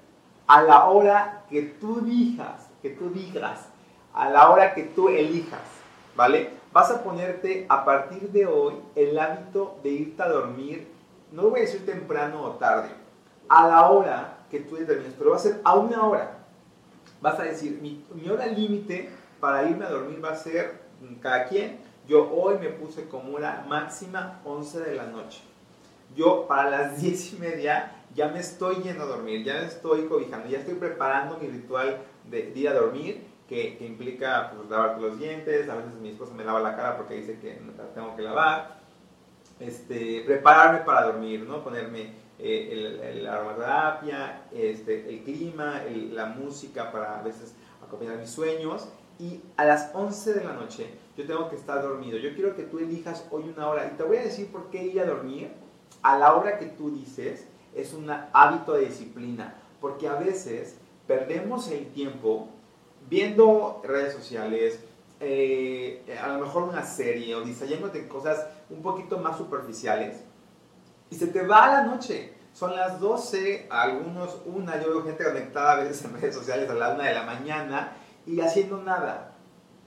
a 0.46 0.62
la 0.62 0.86
hora 0.86 1.46
que 1.50 1.62
tú 1.62 2.02
digas, 2.02 2.68
que 2.82 2.90
tú 2.90 3.12
digas, 3.12 3.70
a 4.14 4.30
la 4.30 4.50
hora 4.50 4.74
que 4.74 4.84
tú 4.84 5.08
elijas, 5.08 5.62
¿vale? 6.18 6.50
Vas 6.74 6.92
a 6.92 7.02
ponerte 7.02 7.66
a 7.70 7.86
partir 7.86 8.30
de 8.32 8.46
hoy 8.46 8.74
el 8.96 9.18
hábito 9.18 9.78
de 9.84 9.90
irte 9.90 10.22
a 10.22 10.28
dormir, 10.28 10.88
no 11.32 11.44
voy 11.44 11.62
a 11.62 11.64
decir 11.64 11.86
temprano 11.86 12.44
o 12.44 12.52
tarde, 12.52 12.90
a 13.48 13.68
la 13.68 13.90
hora 13.90 14.38
que 14.52 14.60
tú 14.60 14.76
determines, 14.76 15.14
pero 15.18 15.30
va 15.30 15.38
a 15.38 15.40
ser 15.40 15.62
a 15.64 15.76
una 15.76 16.04
hora. 16.04 16.37
Vas 17.22 17.40
a 17.40 17.44
decir, 17.44 17.80
mi, 17.82 18.06
mi 18.14 18.30
hora 18.30 18.46
límite 18.46 19.10
para 19.40 19.68
irme 19.70 19.86
a 19.86 19.90
dormir 19.90 20.24
va 20.24 20.32
a 20.32 20.36
ser 20.36 20.82
cada 21.22 21.46
quien. 21.46 21.80
Yo 22.08 22.30
hoy 22.32 22.58
me 22.60 22.70
puse 22.70 23.08
como 23.08 23.36
hora 23.36 23.66
máxima 23.68 24.40
11 24.46 24.80
de 24.80 24.96
la 24.96 25.06
noche. 25.08 25.42
Yo 26.16 26.48
para 26.48 26.70
las 26.70 27.02
10 27.02 27.34
y 27.34 27.36
media 27.38 27.94
ya 28.16 28.30
me 28.30 28.40
estoy 28.40 28.78
yendo 28.78 29.04
a 29.04 29.08
dormir, 29.08 29.44
ya 29.44 29.56
me 29.56 29.66
estoy 29.66 30.06
cobijando, 30.06 30.48
ya 30.48 30.60
estoy 30.60 30.76
preparando 30.76 31.38
mi 31.38 31.48
ritual 31.48 32.00
de 32.30 32.52
ir 32.56 32.70
a 32.70 32.74
dormir, 32.74 33.24
que, 33.48 33.78
que 33.78 33.86
implica 33.86 34.52
pues, 34.56 34.70
lavarte 34.70 35.02
los 35.02 35.20
dientes, 35.20 35.70
a 35.70 35.76
veces 35.76 35.94
mi 35.96 36.10
esposa 36.10 36.34
me 36.34 36.44
lava 36.44 36.60
la 36.60 36.76
cara 36.76 36.98
porque 36.98 37.16
dice 37.16 37.40
que 37.40 37.60
la 37.78 37.84
tengo 37.94 38.16
que 38.16 38.22
lavar, 38.24 38.80
este, 39.60 40.24
prepararme 40.26 40.80
para 40.80 41.08
dormir, 41.08 41.42
¿no? 41.42 41.64
ponerme 41.64 42.14
eh, 42.40 42.70
el, 42.72 43.00
el, 43.00 43.28
aromaterapia, 43.28 44.44
este, 44.54 45.10
el 45.10 45.24
clima, 45.24 45.82
la 46.12 46.28
música 46.28 46.92
para 46.92 47.20
a 47.20 47.24
veces 47.24 47.54
acompañar 47.86 48.18
mis 48.18 48.30
sueños. 48.30 48.88
Y 49.20 49.42
a 49.58 49.66
las 49.66 49.90
11 49.94 50.34
de 50.34 50.44
la 50.44 50.54
noche 50.54 50.88
yo 51.18 51.26
tengo 51.26 51.50
que 51.50 51.56
estar 51.56 51.82
dormido. 51.82 52.18
Yo 52.20 52.36
quiero 52.36 52.56
que 52.56 52.64
tú 52.64 52.78
elijas 52.78 53.26
hoy 53.32 53.52
una 53.56 53.68
hora. 53.68 53.92
Y 53.92 53.98
te 53.98 54.04
voy 54.04 54.18
a 54.18 54.24
decir 54.24 54.52
por 54.52 54.70
qué 54.70 54.86
ir 54.86 55.02
a 55.02 55.06
dormir. 55.06 55.52
A 56.04 56.18
la 56.18 56.36
hora 56.36 56.60
que 56.60 56.68
tú 56.68 56.92
dices 56.92 57.48
es 57.76 57.94
un 57.94 58.10
hábito 58.10 58.74
de 58.74 58.86
disciplina, 58.86 59.56
porque 59.82 60.08
a 60.08 60.16
veces 60.16 60.78
perdemos 61.08 61.70
el 61.72 61.88
tiempo 61.88 62.50
viendo 63.10 63.82
redes 63.84 64.14
sociales, 64.14 64.80
eh, 65.20 66.04
a 66.22 66.28
lo 66.30 66.46
mejor 66.46 66.64
una 66.64 66.86
serie 66.86 67.36
o 67.36 67.42
distrayéndote 67.42 68.08
cosas 68.08 68.48
un 68.70 68.82
poquito 68.82 69.18
más 69.18 69.38
superficiales 69.38 70.24
y 71.10 71.16
se 71.16 71.28
te 71.28 71.46
va 71.46 71.66
a 71.66 71.72
la 71.72 71.84
noche. 71.84 72.34
Son 72.54 72.76
las 72.76 73.00
12, 73.00 73.68
algunos 73.70 74.42
una, 74.46 74.82
yo 74.82 74.90
veo 74.90 75.04
gente 75.04 75.24
conectada 75.24 75.74
a 75.74 75.76
veces 75.84 76.04
en 76.06 76.14
redes 76.14 76.36
sociales 76.36 76.70
a 76.70 76.74
la 76.74 76.94
1 76.94 77.04
de 77.04 77.14
la 77.14 77.24
mañana 77.24 77.92
y 78.26 78.42
haciendo 78.42 78.82
nada. 78.82 79.34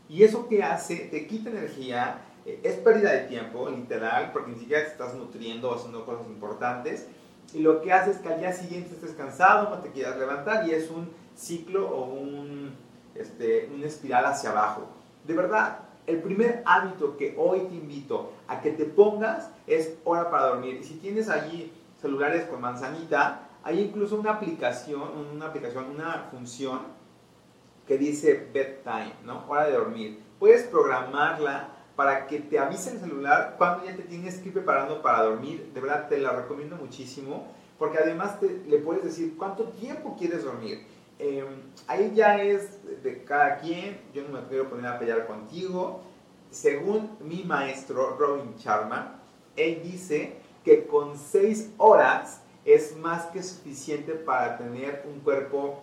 Y 0.08 0.22
eso 0.22 0.48
que 0.48 0.62
hace, 0.62 0.96
te 1.10 1.26
quita 1.26 1.50
energía, 1.50 2.22
eh, 2.46 2.60
es 2.62 2.76
pérdida 2.76 3.12
de 3.12 3.26
tiempo, 3.26 3.68
literal, 3.68 4.30
porque 4.32 4.52
ni 4.52 4.58
siquiera 4.60 4.84
te 4.84 4.90
estás 4.90 5.14
nutriendo 5.14 5.70
o 5.70 5.74
haciendo 5.74 6.06
cosas 6.06 6.26
importantes 6.26 7.06
y 7.52 7.60
lo 7.60 7.80
que 7.82 7.92
hace 7.92 8.12
es 8.12 8.18
que 8.18 8.28
al 8.28 8.38
día 8.38 8.52
siguiente 8.52 8.94
estés 8.94 9.12
cansado, 9.12 9.70
no 9.70 9.78
te 9.80 9.90
quieras 9.90 10.16
levantar 10.18 10.68
y 10.68 10.72
es 10.72 10.90
un 10.90 11.10
ciclo 11.34 11.88
o 11.88 12.04
un, 12.04 12.74
este, 13.14 13.68
una 13.74 13.86
espiral 13.86 14.24
hacia 14.26 14.50
abajo. 14.50 14.88
De 15.26 15.34
verdad, 15.34 15.78
el 16.06 16.20
primer 16.22 16.62
hábito 16.66 17.16
que 17.16 17.34
hoy 17.38 17.60
te 17.60 17.74
invito 17.74 18.32
a 18.48 18.60
que 18.60 18.70
te 18.70 18.84
pongas 18.84 19.50
es 19.66 19.98
hora 20.04 20.30
para 20.30 20.46
dormir. 20.46 20.76
Y 20.80 20.84
si 20.84 20.94
tienes 20.94 21.28
allí 21.28 21.72
celulares 22.00 22.44
con 22.46 22.60
manzanita, 22.60 23.48
hay 23.62 23.80
incluso 23.80 24.18
una 24.18 24.32
aplicación, 24.32 25.02
una 25.34 25.46
aplicación, 25.46 25.86
una 25.90 26.28
función 26.30 26.80
que 27.86 27.98
dice 27.98 28.48
bedtime, 28.52 29.14
¿no? 29.24 29.44
Hora 29.48 29.66
de 29.66 29.72
dormir. 29.72 30.22
Puedes 30.38 30.64
programarla 30.64 31.68
para 31.96 32.26
que 32.26 32.38
te 32.38 32.58
avise 32.58 32.92
el 32.92 33.00
celular 33.00 33.56
cuando 33.58 33.84
ya 33.84 33.94
te 33.94 34.02
tienes 34.02 34.38
que 34.38 34.48
ir 34.48 34.54
preparando 34.54 35.02
para 35.02 35.24
dormir. 35.24 35.70
De 35.74 35.80
verdad 35.80 36.08
te 36.08 36.18
la 36.18 36.32
recomiendo 36.32 36.76
muchísimo 36.76 37.48
porque 37.78 37.98
además 37.98 38.38
le 38.42 38.78
puedes 38.78 39.04
decir 39.04 39.36
cuánto 39.36 39.64
tiempo 39.64 40.16
quieres 40.18 40.44
dormir. 40.44 40.86
Em, 41.20 41.46
ahí 41.86 42.12
ya 42.14 42.42
es 42.42 42.78
de 43.02 43.24
cada 43.24 43.58
quien, 43.58 44.00
yo 44.14 44.22
no 44.22 44.40
me 44.40 44.48
quiero 44.48 44.68
poner 44.68 44.86
a 44.86 44.98
pelear 44.98 45.26
contigo. 45.26 46.02
Según 46.50 47.16
mi 47.20 47.44
maestro 47.44 48.16
Robin 48.16 48.56
Sharma, 48.56 49.20
él 49.56 49.80
dice 49.82 50.34
que 50.64 50.86
con 50.86 51.16
seis 51.18 51.70
horas 51.76 52.40
es 52.64 52.96
más 52.96 53.26
que 53.26 53.42
suficiente 53.42 54.14
para 54.14 54.58
tener 54.58 55.04
un 55.12 55.20
cuerpo 55.20 55.82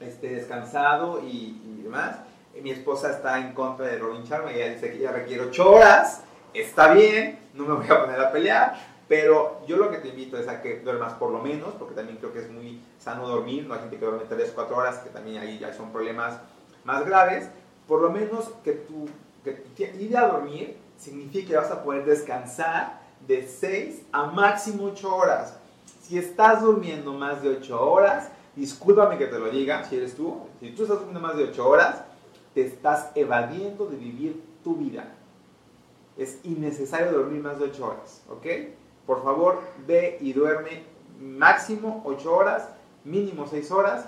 este, 0.00 0.28
descansado 0.28 1.22
y, 1.24 1.60
y 1.64 1.82
demás 1.82 2.16
mi 2.62 2.70
esposa 2.70 3.10
está 3.10 3.38
en 3.38 3.52
contra 3.52 3.86
de 3.86 3.98
Robin 3.98 4.24
Sharma 4.24 4.52
y 4.52 4.56
ella 4.56 4.74
dice 4.74 4.90
que 4.90 4.98
ya 4.98 5.12
requiere 5.12 5.44
8 5.44 5.70
horas, 5.70 6.22
está 6.54 6.92
bien, 6.92 7.38
no 7.54 7.64
me 7.64 7.74
voy 7.74 7.86
a 7.86 8.00
poner 8.00 8.20
a 8.20 8.32
pelear, 8.32 8.74
pero 9.08 9.60
yo 9.66 9.76
lo 9.76 9.90
que 9.90 9.98
te 9.98 10.08
invito 10.08 10.36
es 10.36 10.48
a 10.48 10.60
que 10.62 10.80
duermas 10.80 11.14
por 11.14 11.30
lo 11.30 11.38
menos, 11.38 11.74
porque 11.74 11.94
también 11.94 12.18
creo 12.18 12.32
que 12.32 12.40
es 12.40 12.50
muy 12.50 12.80
sano 12.98 13.28
dormir, 13.28 13.64
no 13.66 13.74
hay 13.74 13.80
gente 13.80 13.98
que 13.98 14.04
duerme 14.04 14.24
3, 14.28 14.52
4 14.54 14.76
horas, 14.76 14.98
que 14.98 15.10
también 15.10 15.40
ahí 15.40 15.58
ya 15.58 15.72
son 15.72 15.92
problemas 15.92 16.40
más 16.84 17.06
graves, 17.06 17.48
por 17.86 18.00
lo 18.00 18.10
menos 18.10 18.50
que 18.64 18.72
tu, 18.72 19.08
que 19.76 19.94
ir 20.00 20.16
a 20.16 20.26
dormir 20.26 20.76
significa 20.98 21.48
que 21.48 21.56
vas 21.56 21.70
a 21.70 21.84
poder 21.84 22.04
descansar 22.04 23.00
de 23.26 23.46
6 23.46 24.02
a 24.12 24.26
máximo 24.26 24.86
8 24.86 25.14
horas. 25.14 25.56
Si 26.02 26.18
estás 26.18 26.62
durmiendo 26.62 27.12
más 27.12 27.42
de 27.42 27.50
8 27.50 27.90
horas, 27.90 28.30
discúlpame 28.56 29.18
que 29.18 29.26
te 29.26 29.38
lo 29.38 29.50
diga, 29.50 29.84
si 29.84 29.96
eres 29.96 30.16
tú, 30.16 30.40
si 30.58 30.70
tú 30.70 30.82
estás 30.82 30.98
durmiendo 30.98 31.20
más 31.20 31.36
de 31.36 31.44
8 31.44 31.68
horas, 31.68 32.02
te 32.54 32.66
estás 32.66 33.10
evadiendo 33.14 33.86
de 33.86 33.96
vivir 33.96 34.42
tu 34.64 34.76
vida. 34.76 35.12
Es 36.16 36.38
innecesario 36.44 37.12
dormir 37.12 37.42
más 37.42 37.58
de 37.58 37.66
8 37.66 37.86
horas, 37.86 38.22
¿ok? 38.30 38.46
Por 39.06 39.22
favor, 39.22 39.60
ve 39.86 40.18
y 40.20 40.32
duerme 40.32 40.82
máximo 41.20 42.02
8 42.04 42.34
horas, 42.34 42.68
mínimo 43.04 43.46
6 43.46 43.70
horas, 43.70 44.06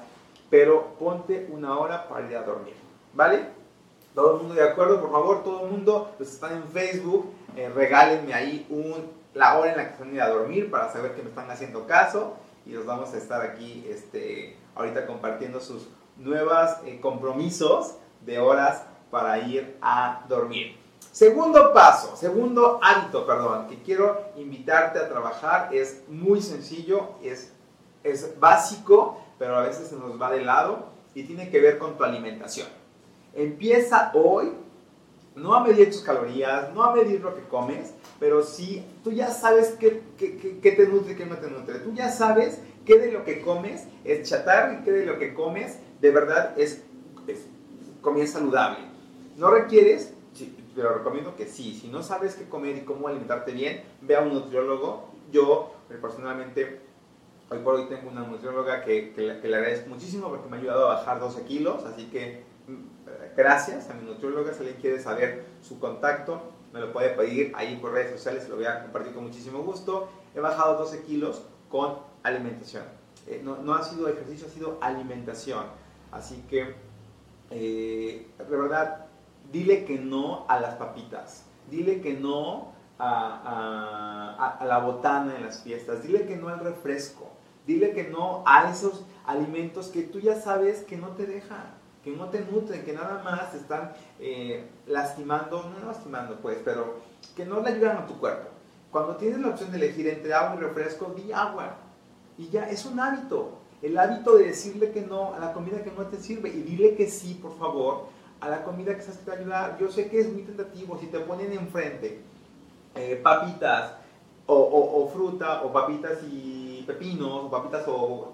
pero 0.50 0.94
ponte 0.98 1.48
una 1.50 1.78
hora 1.78 2.08
para 2.08 2.28
ir 2.28 2.36
a 2.36 2.42
dormir, 2.42 2.74
¿vale? 3.14 3.46
Todo 4.14 4.36
el 4.36 4.38
mundo 4.42 4.54
de 4.54 4.68
acuerdo, 4.68 5.00
por 5.00 5.12
favor, 5.12 5.44
todo 5.44 5.66
el 5.66 5.70
mundo, 5.70 6.10
los 6.18 6.28
están 6.28 6.56
en 6.56 6.64
Facebook, 6.64 7.32
eh, 7.56 7.70
regálenme 7.74 8.34
ahí 8.34 8.66
la 9.34 9.58
hora 9.58 9.70
en 9.70 9.76
la 9.76 9.84
que 9.84 9.92
están 9.92 10.14
ir 10.14 10.20
a 10.20 10.28
dormir 10.28 10.70
para 10.70 10.90
saber 10.90 11.14
que 11.14 11.22
me 11.22 11.28
están 11.28 11.50
haciendo 11.50 11.86
caso 11.86 12.36
y 12.66 12.72
los 12.72 12.84
vamos 12.84 13.12
a 13.14 13.18
estar 13.18 13.42
aquí 13.42 13.86
este, 13.88 14.56
ahorita 14.74 15.06
compartiendo 15.06 15.60
sus 15.60 15.88
nuevos 16.16 16.70
eh, 16.84 16.98
compromisos 17.00 17.96
de 18.24 18.38
horas 18.38 18.84
para 19.10 19.38
ir 19.38 19.76
a 19.80 20.24
dormir. 20.28 20.76
Segundo 21.18 21.72
paso, 21.72 22.14
segundo 22.14 22.78
hábito, 22.80 23.26
perdón, 23.26 23.66
que 23.66 23.82
quiero 23.82 24.30
invitarte 24.36 25.00
a 25.00 25.08
trabajar 25.08 25.74
es 25.74 26.04
muy 26.06 26.40
sencillo, 26.40 27.08
es, 27.24 27.52
es 28.04 28.38
básico, 28.38 29.20
pero 29.36 29.56
a 29.56 29.62
veces 29.62 29.88
se 29.88 29.96
nos 29.96 30.22
va 30.22 30.30
de 30.30 30.44
lado 30.44 30.86
y 31.16 31.24
tiene 31.24 31.50
que 31.50 31.60
ver 31.60 31.78
con 31.78 31.98
tu 31.98 32.04
alimentación. 32.04 32.68
Empieza 33.34 34.12
hoy, 34.14 34.52
no 35.34 35.56
a 35.56 35.64
medir 35.64 35.90
tus 35.90 36.02
calorías, 36.02 36.72
no 36.72 36.84
a 36.84 36.94
medir 36.94 37.20
lo 37.20 37.34
que 37.34 37.42
comes, 37.48 37.94
pero 38.20 38.44
sí, 38.44 38.86
tú 39.02 39.10
ya 39.10 39.32
sabes 39.32 39.74
qué, 39.80 40.00
qué, 40.16 40.60
qué 40.62 40.70
te 40.70 40.86
nutre 40.86 41.16
qué 41.16 41.26
no 41.26 41.38
te 41.38 41.50
nutre. 41.50 41.80
Tú 41.80 41.94
ya 41.94 42.12
sabes 42.12 42.60
qué 42.86 42.96
de 42.96 43.10
lo 43.10 43.24
que 43.24 43.40
comes 43.40 43.88
es 44.04 44.28
chatarra 44.28 44.74
y 44.74 44.84
qué 44.84 44.92
de 44.92 45.04
lo 45.04 45.18
que 45.18 45.34
comes 45.34 45.80
de 46.00 46.12
verdad 46.12 46.54
es 46.56 46.84
comida 48.02 48.28
saludable. 48.28 48.86
No 49.36 49.50
requieres, 49.50 50.12
pero 50.78 50.94
recomiendo 50.94 51.34
que 51.34 51.44
sí, 51.44 51.74
si 51.74 51.88
no 51.88 52.04
sabes 52.04 52.36
qué 52.36 52.48
comer 52.48 52.76
y 52.76 52.82
cómo 52.82 53.08
alimentarte 53.08 53.50
bien, 53.50 53.82
ve 54.00 54.14
a 54.14 54.20
un 54.20 54.32
nutriólogo. 54.32 55.08
Yo 55.32 55.74
eh, 55.90 55.98
personalmente, 56.00 56.82
hoy 57.50 57.58
por 57.64 57.74
hoy 57.74 57.86
tengo 57.88 58.08
una 58.08 58.20
nutrióloga 58.20 58.84
que, 58.84 59.12
que, 59.12 59.22
le 59.48 59.56
agradezco 59.56 59.88
muchísimo 59.88 60.28
porque 60.28 60.48
me 60.48 60.56
ha 60.56 60.60
ayudado 60.60 60.88
a 60.88 60.94
bajar 60.94 61.18
12 61.18 61.42
kilos, 61.46 61.84
así 61.84 62.04
que 62.10 62.44
mm, 62.68 63.36
gracias 63.36 63.90
a 63.90 63.94
mi 63.94 64.08
nutrióloga, 64.08 64.52
si 64.52 64.60
alguien 64.60 64.80
quiere 64.80 65.00
saber 65.00 65.46
su 65.62 65.80
contacto, 65.80 66.42
me 66.72 66.78
lo 66.78 66.92
puede 66.92 67.08
pedir 67.08 67.52
ahí 67.56 67.76
por 67.82 67.90
redes 67.90 68.12
sociales, 68.12 68.48
lo 68.48 68.54
voy 68.54 68.66
a 68.66 68.82
compartir 68.82 69.12
con 69.12 69.24
muchísimo 69.24 69.64
gusto. 69.64 70.08
He 70.36 70.38
bajado 70.38 70.78
12 70.78 71.02
kilos 71.02 71.42
con 71.68 71.98
alimentación. 72.22 72.84
Eh, 73.26 73.40
no, 73.42 73.56
no 73.56 73.74
ha 73.74 73.82
sido 73.82 74.08
ejercicio, 74.08 74.46
ha 74.46 74.50
sido 74.50 74.78
alimentación. 74.80 75.64
Así 76.12 76.44
que 76.48 76.76
eh, 77.50 78.28
de 78.38 78.56
verdad, 78.56 79.07
dile 79.52 79.84
que 79.84 79.98
no 79.98 80.44
a 80.48 80.60
las 80.60 80.74
papitas, 80.74 81.44
dile 81.70 82.00
que 82.00 82.14
no 82.14 82.72
a, 82.98 84.58
la 84.64 84.78
botana 84.78 85.36
en 85.36 85.44
las 85.44 85.62
fiestas, 85.62 86.02
dile 86.02 86.26
que 86.26 86.36
no 86.36 86.48
al 86.48 86.60
refresco, 86.60 87.30
dile 87.66 87.92
que 87.92 88.04
no 88.04 88.42
a 88.46 88.70
esos 88.70 89.04
alimentos 89.26 89.88
que 89.88 90.02
tú 90.02 90.20
ya 90.20 90.40
sabes 90.40 90.82
que 90.82 90.96
no 90.96 91.08
te 91.08 91.26
dejan, 91.26 91.64
que 92.02 92.10
no 92.10 92.28
te 92.28 92.40
nutren, 92.40 92.84
que 92.84 92.92
nada 92.92 93.22
más 93.22 93.54
están 93.54 93.92
eh, 94.18 94.68
lastimando, 94.86 95.70
no 95.78 95.86
lastimando 95.86 96.36
pues, 96.36 96.58
pero 96.64 96.96
que 97.36 97.44
no 97.44 97.60
le 97.60 97.70
ayudan 97.70 97.98
a 97.98 98.06
tu 98.06 98.18
cuerpo. 98.18 98.48
Cuando 98.90 99.16
tienes 99.16 99.40
la 99.40 99.48
opción 99.48 99.70
de 99.70 99.76
elegir 99.76 100.08
entre 100.08 100.32
agua 100.32 100.56
y 100.56 100.60
refresco, 100.60 101.14
di 101.14 101.30
agua. 101.30 101.76
Y 102.38 102.48
ya, 102.48 102.70
es 102.70 102.86
un 102.86 102.98
hábito. 102.98 103.58
El 103.82 103.98
hábito 103.98 104.36
de 104.36 104.46
decirle 104.46 104.92
que 104.92 105.02
no 105.02 105.34
a 105.34 105.38
la 105.38 105.52
comida 105.52 105.82
que 105.82 105.92
no 105.92 106.06
te 106.06 106.16
sirve 106.16 106.48
y 106.48 106.62
dile 106.62 106.96
que 106.96 107.06
sí, 107.06 107.34
por 107.34 107.56
favor, 107.58 108.06
a 108.40 108.48
la 108.48 108.62
comida 108.62 108.96
que 108.96 109.04
que 109.04 109.12
te 109.12 109.32
ayudar. 109.32 109.78
Yo 109.78 109.90
sé 109.90 110.08
que 110.08 110.20
es 110.20 110.32
muy 110.32 110.42
tentativo. 110.42 110.98
Si 110.98 111.06
te 111.06 111.20
ponen 111.20 111.52
enfrente 111.52 112.20
eh, 112.94 113.20
papitas 113.22 113.94
o, 114.46 115.10
fruta 115.12 115.62
o 115.62 115.72
papitas 115.72 116.18
y 116.22 116.82
pepinos 116.86 117.44
o 117.44 117.50
papitas 117.50 117.84
o 117.86 118.32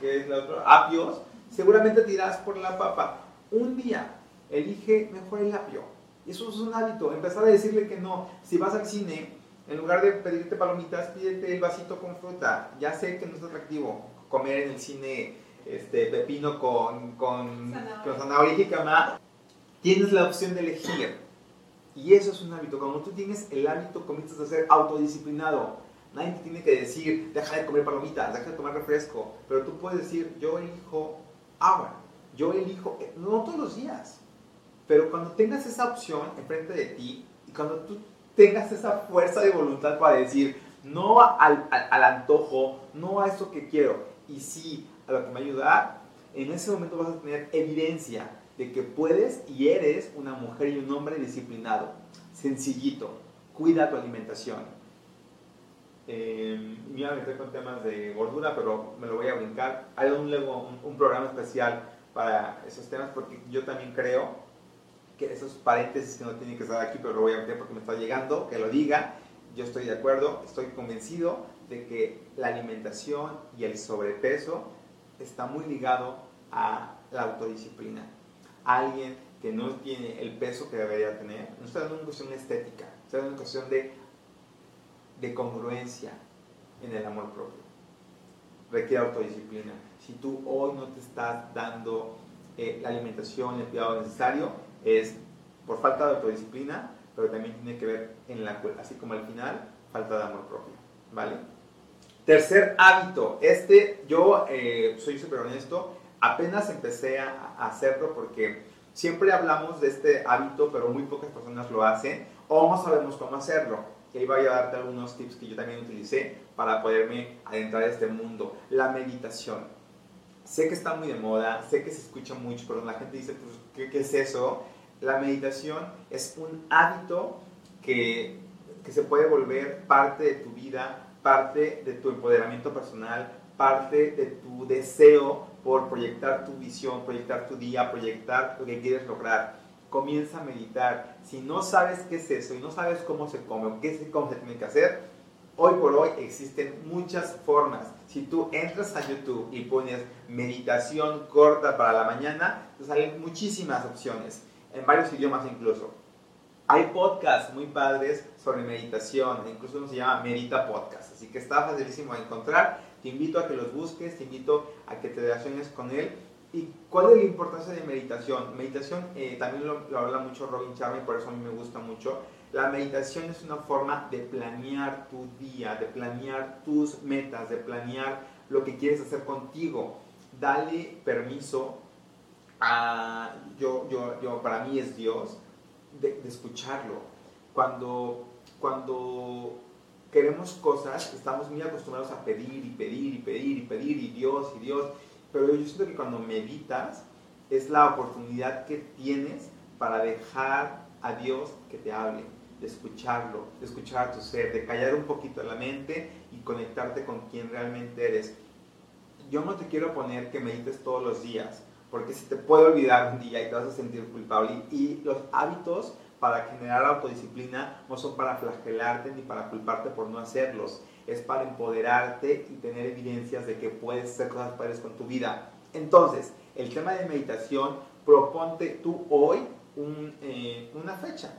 ¿qué 0.00 0.20
es 0.20 0.28
la 0.28 0.38
otra? 0.38 0.62
apios, 0.66 1.22
seguramente 1.50 2.02
tiras 2.02 2.38
por 2.38 2.56
la 2.56 2.76
papa. 2.76 3.20
Un 3.50 3.76
día 3.76 4.16
elige 4.50 5.10
mejor 5.12 5.40
el 5.40 5.54
apio. 5.54 5.82
Eso 6.26 6.48
es 6.48 6.56
un 6.56 6.74
hábito. 6.74 7.12
Empezar 7.12 7.44
a 7.44 7.48
decirle 7.48 7.86
que 7.86 7.98
no. 7.98 8.28
Si 8.42 8.58
vas 8.58 8.74
al 8.74 8.86
cine, 8.86 9.30
en 9.68 9.76
lugar 9.76 10.02
de 10.02 10.12
pedirte 10.12 10.56
palomitas, 10.56 11.08
pídete 11.08 11.54
el 11.54 11.60
vasito 11.60 11.98
con 11.98 12.16
fruta. 12.16 12.70
Ya 12.80 12.92
sé 12.92 13.18
que 13.18 13.26
no 13.26 13.36
es 13.36 13.42
atractivo 13.42 14.06
comer 14.28 14.64
en 14.64 14.70
el 14.72 14.80
cine 14.80 15.36
este, 15.66 16.06
pepino 16.06 16.58
con, 16.58 17.12
con, 17.12 17.74
con 18.02 18.18
zanahoria 18.18 18.58
y 18.58 18.64
cama. 18.66 19.20
Tienes 19.84 20.12
la 20.14 20.24
opción 20.24 20.54
de 20.54 20.60
elegir. 20.60 21.18
Y 21.94 22.14
eso 22.14 22.30
es 22.30 22.40
un 22.40 22.54
hábito. 22.54 22.78
Cuando 22.78 23.00
tú 23.00 23.10
tienes 23.10 23.48
el 23.50 23.68
hábito, 23.68 24.06
comienzas 24.06 24.40
a 24.40 24.46
ser 24.46 24.64
autodisciplinado. 24.70 25.76
Nadie 26.14 26.32
te 26.32 26.38
tiene 26.38 26.62
que 26.62 26.80
decir, 26.80 27.34
deja 27.34 27.56
de 27.56 27.66
comer 27.66 27.84
palomitas, 27.84 28.32
deja 28.32 28.50
de 28.50 28.56
tomar 28.56 28.72
refresco. 28.72 29.34
Pero 29.46 29.62
tú 29.62 29.72
puedes 29.76 29.98
decir, 29.98 30.34
yo 30.40 30.58
elijo 30.58 31.18
agua. 31.58 31.96
Yo 32.34 32.54
elijo, 32.54 32.98
no 33.18 33.42
todos 33.42 33.58
los 33.58 33.76
días. 33.76 34.20
Pero 34.88 35.10
cuando 35.10 35.32
tengas 35.32 35.66
esa 35.66 35.90
opción 35.90 36.30
enfrente 36.38 36.72
de 36.72 36.86
ti 36.86 37.26
y 37.46 37.52
cuando 37.52 37.80
tú 37.80 37.98
tengas 38.34 38.72
esa 38.72 39.00
fuerza 39.00 39.42
de 39.42 39.50
voluntad 39.50 39.98
para 39.98 40.16
decir 40.16 40.56
no 40.82 41.20
al, 41.20 41.68
antojo, 41.90 42.80
no 42.94 43.20
a 43.20 43.26
eso 43.26 43.50
que 43.50 43.68
quiero, 43.68 44.02
y 44.30 44.40
sí 44.40 44.88
a 45.06 45.12
lo 45.12 45.26
que 45.26 45.30
me 45.30 45.40
ayuda, 45.40 46.00
en 46.32 46.50
ese 46.52 46.70
momento 46.70 46.96
vas 46.96 47.08
a 47.08 47.20
tener 47.20 47.50
evidencia 47.52 48.30
de 48.58 48.72
que 48.72 48.82
puedes 48.82 49.42
y 49.48 49.68
eres 49.68 50.12
una 50.16 50.34
mujer 50.34 50.68
y 50.68 50.78
un 50.78 50.90
hombre 50.92 51.16
disciplinado. 51.16 51.92
Sencillito, 52.32 53.18
cuida 53.52 53.90
tu 53.90 53.96
alimentación. 53.96 54.58
Eh, 56.06 56.78
me 56.92 57.00
iba 57.00 57.12
a 57.12 57.14
meter 57.14 57.38
con 57.38 57.50
temas 57.50 57.82
de 57.82 58.12
gordura, 58.12 58.54
pero 58.54 58.94
me 59.00 59.06
lo 59.06 59.16
voy 59.16 59.28
a 59.28 59.34
brincar. 59.34 59.88
Hay 59.96 60.10
un, 60.10 60.32
un, 60.32 60.80
un 60.82 60.96
programa 60.96 61.26
especial 61.26 61.90
para 62.12 62.62
esos 62.66 62.88
temas 62.88 63.10
porque 63.14 63.40
yo 63.50 63.64
también 63.64 63.92
creo 63.92 64.44
que 65.18 65.32
esos 65.32 65.52
paréntesis 65.52 66.16
que 66.16 66.24
no 66.24 66.32
tienen 66.32 66.56
que 66.56 66.64
estar 66.64 66.80
aquí, 66.80 66.98
pero 67.00 67.14
lo 67.14 67.22
voy 67.22 67.32
a 67.32 67.38
meter 67.38 67.58
porque 67.58 67.74
me 67.74 67.80
está 67.80 67.94
llegando, 67.94 68.48
que 68.48 68.58
lo 68.58 68.68
diga. 68.68 69.16
Yo 69.56 69.64
estoy 69.64 69.84
de 69.84 69.92
acuerdo, 69.92 70.42
estoy 70.44 70.66
convencido 70.66 71.46
de 71.68 71.86
que 71.86 72.20
la 72.36 72.48
alimentación 72.48 73.38
y 73.56 73.64
el 73.64 73.78
sobrepeso 73.78 74.64
está 75.20 75.46
muy 75.46 75.64
ligado 75.66 76.16
a 76.50 76.96
la 77.12 77.22
autodisciplina. 77.22 78.04
Alguien 78.64 79.16
que 79.42 79.52
no 79.52 79.76
tiene 79.76 80.20
el 80.22 80.38
peso 80.38 80.70
que 80.70 80.76
debería 80.76 81.18
tener, 81.18 81.50
no 81.60 81.66
está 81.66 81.86
en 81.86 81.92
una 81.92 82.02
cuestión 82.02 82.32
estética, 82.32 82.86
está 83.04 83.18
en 83.18 83.26
una 83.26 83.36
cuestión 83.36 83.68
de, 83.68 83.92
de 85.20 85.34
congruencia 85.34 86.12
en 86.82 86.96
el 86.96 87.04
amor 87.04 87.30
propio. 87.30 87.62
Requiere 88.72 89.04
autodisciplina. 89.04 89.72
Si 90.00 90.14
tú 90.14 90.42
hoy 90.46 90.72
no 90.74 90.88
te 90.88 91.00
estás 91.00 91.52
dando 91.54 92.16
eh, 92.56 92.78
la 92.82 92.88
alimentación, 92.88 93.60
el 93.60 93.66
cuidado 93.66 94.00
necesario, 94.00 94.50
es 94.84 95.16
por 95.66 95.80
falta 95.80 96.06
de 96.06 96.16
autodisciplina, 96.16 96.92
pero 97.14 97.30
también 97.30 97.54
tiene 97.56 97.78
que 97.78 97.86
ver 97.86 98.14
en 98.28 98.44
la 98.44 98.62
así 98.80 98.94
como 98.94 99.14
al 99.14 99.26
final, 99.26 99.68
falta 99.92 100.18
de 100.18 100.24
amor 100.24 100.46
propio, 100.46 100.74
¿vale? 101.12 101.36
Tercer 102.24 102.74
hábito, 102.78 103.38
este 103.42 104.04
yo 104.08 104.46
eh, 104.48 104.96
soy 104.98 105.18
súper 105.18 105.40
honesto, 105.40 105.98
apenas 106.32 106.70
empecé 106.70 107.18
a, 107.18 107.54
hacerlo 107.58 108.14
porque 108.14 108.62
siempre 108.92 109.32
hablamos 109.32 109.80
de 109.80 109.88
este 109.88 110.24
hábito, 110.26 110.70
pero 110.72 110.88
muy 110.88 111.04
pocas 111.04 111.30
personas 111.30 111.70
lo 111.70 111.82
hacen 111.82 112.26
o 112.48 112.68
no 112.70 112.82
sabemos 112.82 113.16
cómo 113.16 113.36
hacerlo. 113.36 113.78
Y 114.12 114.18
ahí 114.18 114.26
voy 114.26 114.46
a 114.46 114.50
darte 114.50 114.76
algunos 114.76 115.16
tips 115.16 115.36
que 115.36 115.48
yo 115.48 115.56
también 115.56 115.80
utilicé 115.80 116.36
para 116.54 116.82
poderme 116.82 117.38
adentrar 117.44 117.82
a 117.82 117.86
este 117.86 118.06
mundo. 118.06 118.56
La 118.70 118.88
meditación. 118.90 119.66
Sé 120.44 120.68
que 120.68 120.74
está 120.74 120.94
muy 120.94 121.08
de 121.08 121.14
moda, 121.14 121.62
sé 121.68 121.82
que 121.82 121.90
se 121.90 122.02
escucha 122.02 122.34
mucho, 122.34 122.64
pero 122.68 122.84
la 122.84 122.94
gente 122.94 123.16
dice, 123.16 123.32
pues, 123.32 123.56
¿qué, 123.74 123.90
qué 123.90 124.00
es 124.00 124.14
eso? 124.14 124.64
la 125.04 125.18
meditación 125.18 125.86
es 126.10 126.34
un 126.38 126.64
hábito 126.70 127.40
que, 127.82 128.42
se 128.90 129.02
puede 129.02 129.26
volver 129.26 129.86
parte 129.86 130.24
de 130.24 130.34
tu 130.34 130.50
vida, 130.50 131.08
parte 131.22 131.82
de 131.86 131.94
tu 131.94 132.10
empoderamiento 132.10 132.74
personal, 132.74 133.32
parte 133.56 134.10
de 134.10 134.26
tu 134.26 134.66
deseo 134.66 135.46
por 135.64 135.88
proyectar 135.88 136.44
tu 136.44 136.52
visión, 136.52 137.04
proyectar 137.04 137.48
tu 137.48 137.56
día, 137.56 137.90
proyectar 137.90 138.56
lo 138.60 138.66
que 138.66 138.80
quieres 138.80 139.06
lograr. 139.06 139.56
Comienza 139.88 140.40
a 140.40 140.44
meditar. 140.44 141.16
Si 141.24 141.40
no 141.40 141.62
sabes 141.62 142.00
qué 142.08 142.16
es 142.16 142.30
eso 142.30 142.54
y 142.54 142.58
no 142.58 142.70
sabes 142.70 143.00
cómo 143.00 143.28
se 143.28 143.44
come 143.44 143.66
o 143.66 143.80
qué 143.80 143.96
se, 143.96 144.10
cómo 144.10 144.28
se 144.28 144.36
tiene 144.36 144.56
que 144.58 144.66
hacer, 144.66 145.02
hoy 145.56 145.74
por 145.80 145.94
hoy 145.94 146.10
existen 146.18 146.82
muchas 146.84 147.36
formas. 147.46 147.86
Si 148.06 148.22
tú 148.22 148.50
entras 148.52 148.94
a 148.94 149.08
YouTube 149.08 149.48
y 149.52 149.62
pones 149.62 150.04
meditación 150.28 151.26
corta 151.28 151.76
para 151.76 151.92
la 151.92 152.04
mañana, 152.04 152.68
te 152.76 152.84
salen 152.84 153.20
muchísimas 153.20 153.84
opciones 153.86 154.42
en 154.74 154.84
varios 154.84 155.12
idiomas 155.12 155.46
incluso. 155.50 155.94
Hay 156.66 156.90
podcasts 156.94 157.52
muy 157.52 157.66
padres 157.66 158.26
sobre 158.42 158.62
meditación, 158.62 159.38
incluso 159.50 159.78
uno 159.78 159.88
se 159.88 159.96
llama 159.96 160.22
Medita 160.22 160.66
Podcast, 160.66 161.12
así 161.12 161.28
que 161.28 161.38
está 161.38 161.62
facilísimo 161.62 162.14
de 162.14 162.20
encontrar. 162.20 162.80
Te 163.04 163.10
invito 163.10 163.38
a 163.38 163.46
que 163.46 163.54
los 163.54 163.70
busques, 163.74 164.16
te 164.16 164.24
invito 164.24 164.72
a 164.86 164.98
que 164.98 165.10
te 165.10 165.20
relaciones 165.20 165.68
con 165.68 165.90
él. 165.90 166.10
¿Y 166.54 166.70
cuál 166.88 167.10
es 167.10 167.18
la 167.18 167.24
importancia 167.24 167.74
de 167.74 167.82
meditación? 167.82 168.56
Meditación 168.56 169.04
eh, 169.14 169.36
también 169.38 169.66
lo, 169.66 169.98
habla 169.98 170.20
mucho 170.20 170.46
Robin 170.46 170.72
Sharma 170.72 171.04
por 171.04 171.18
eso 171.18 171.28
a 171.28 171.32
mí 171.32 171.44
me 171.44 171.50
gusta 171.50 171.80
mucho. 171.80 172.22
La 172.54 172.70
meditación 172.70 173.26
es 173.26 173.42
una 173.42 173.56
forma 173.56 174.08
de 174.10 174.20
planear 174.20 175.08
tu 175.10 175.26
día, 175.38 175.74
de 175.74 175.84
planear 175.84 176.62
tus 176.64 177.02
metas, 177.02 177.50
de 177.50 177.58
planear 177.58 178.26
lo 178.48 178.64
que 178.64 178.78
quieres 178.78 179.02
hacer 179.02 179.26
contigo. 179.26 179.98
Dale 180.40 180.96
permiso 181.04 181.80
yo, 183.58 183.86
yo, 183.90 184.18
yo, 184.22 184.40
para 184.40 184.64
mí 184.64 184.78
es 184.78 184.96
Dios, 184.96 185.36
de, 186.00 186.22
escucharlo. 186.26 187.02
Cuando, 187.52 188.24
cuando 188.58 189.60
queremos 190.14 190.52
cosas, 190.52 191.12
estamos 191.12 191.50
muy 191.50 191.60
acostumbrados 191.60 192.12
a 192.12 192.24
pedir 192.24 192.64
y 192.64 192.70
pedir 192.78 193.14
y 193.14 193.18
pedir 193.18 193.58
y 193.58 193.62
pedir 193.62 193.96
y 193.96 194.10
Dios 194.10 194.46
y 194.56 194.60
Dios, 194.60 194.86
pero 195.32 195.52
yo 195.52 195.66
siento 195.66 195.86
que 195.86 195.96
cuando 195.96 196.20
meditas 196.20 197.02
es 197.50 197.68
la 197.68 197.88
oportunidad 197.88 198.64
que 198.64 198.76
tienes 198.96 199.50
para 199.76 200.04
dejar 200.04 200.86
a 201.02 201.14
Dios 201.14 201.50
que 201.68 201.78
te 201.78 201.92
hable, 201.92 202.22
de 202.60 202.66
escucharlo, 202.68 203.48
de 203.58 203.66
escuchar 203.66 204.08
a 204.08 204.12
tu 204.12 204.20
ser, 204.20 204.52
de 204.52 204.64
callar 204.64 204.94
un 204.94 205.02
poquito 205.02 205.42
la 205.42 205.56
mente 205.56 206.12
y 206.30 206.38
conectarte 206.42 207.04
con 207.04 207.22
quien 207.28 207.50
realmente 207.50 208.08
eres. 208.08 208.34
Yo 209.32 209.44
no 209.44 209.56
te 209.56 209.66
quiero 209.66 209.94
poner 209.94 210.30
que 210.30 210.38
medites 210.38 210.84
todos 210.84 211.02
los 211.02 211.24
días, 211.24 211.64
porque 211.90 212.14
se 212.14 212.26
te 212.26 212.36
puede 212.36 212.66
olvidar 212.66 213.14
un 213.14 213.18
día 213.18 213.42
y 213.42 213.48
te 213.48 213.54
vas 213.56 213.66
a 213.66 213.72
sentir 213.72 214.04
culpable. 214.12 214.62
Y 214.70 215.00
los 215.02 215.16
hábitos 215.32 215.94
para 216.24 216.46
generar 216.46 216.86
autodisciplina 216.86 217.84
no 217.86 217.98
son 217.98 218.16
para 218.16 218.36
flagelarte 218.36 219.12
ni 219.12 219.20
para 219.20 219.50
culparte 219.50 219.90
por 219.90 220.06
no 220.06 220.18
hacerlos, 220.18 220.82
es 221.06 221.20
para 221.20 221.42
empoderarte 221.42 222.46
y 222.48 222.54
tener 222.62 222.86
evidencias 222.86 223.46
de 223.46 223.58
que 223.58 223.68
puedes 223.68 224.12
hacer 224.12 224.30
cosas 224.30 224.52
padres 224.52 224.80
con 224.80 224.92
tu 224.92 225.04
vida. 225.04 225.50
Entonces, 225.74 226.32
el 226.56 226.72
tema 226.72 226.94
de 226.94 227.04
meditación, 227.04 227.76
proponte 228.06 228.80
tú 228.82 229.04
hoy 229.10 229.40
eh, 230.22 230.72
una 230.72 230.94
fecha. 230.94 231.30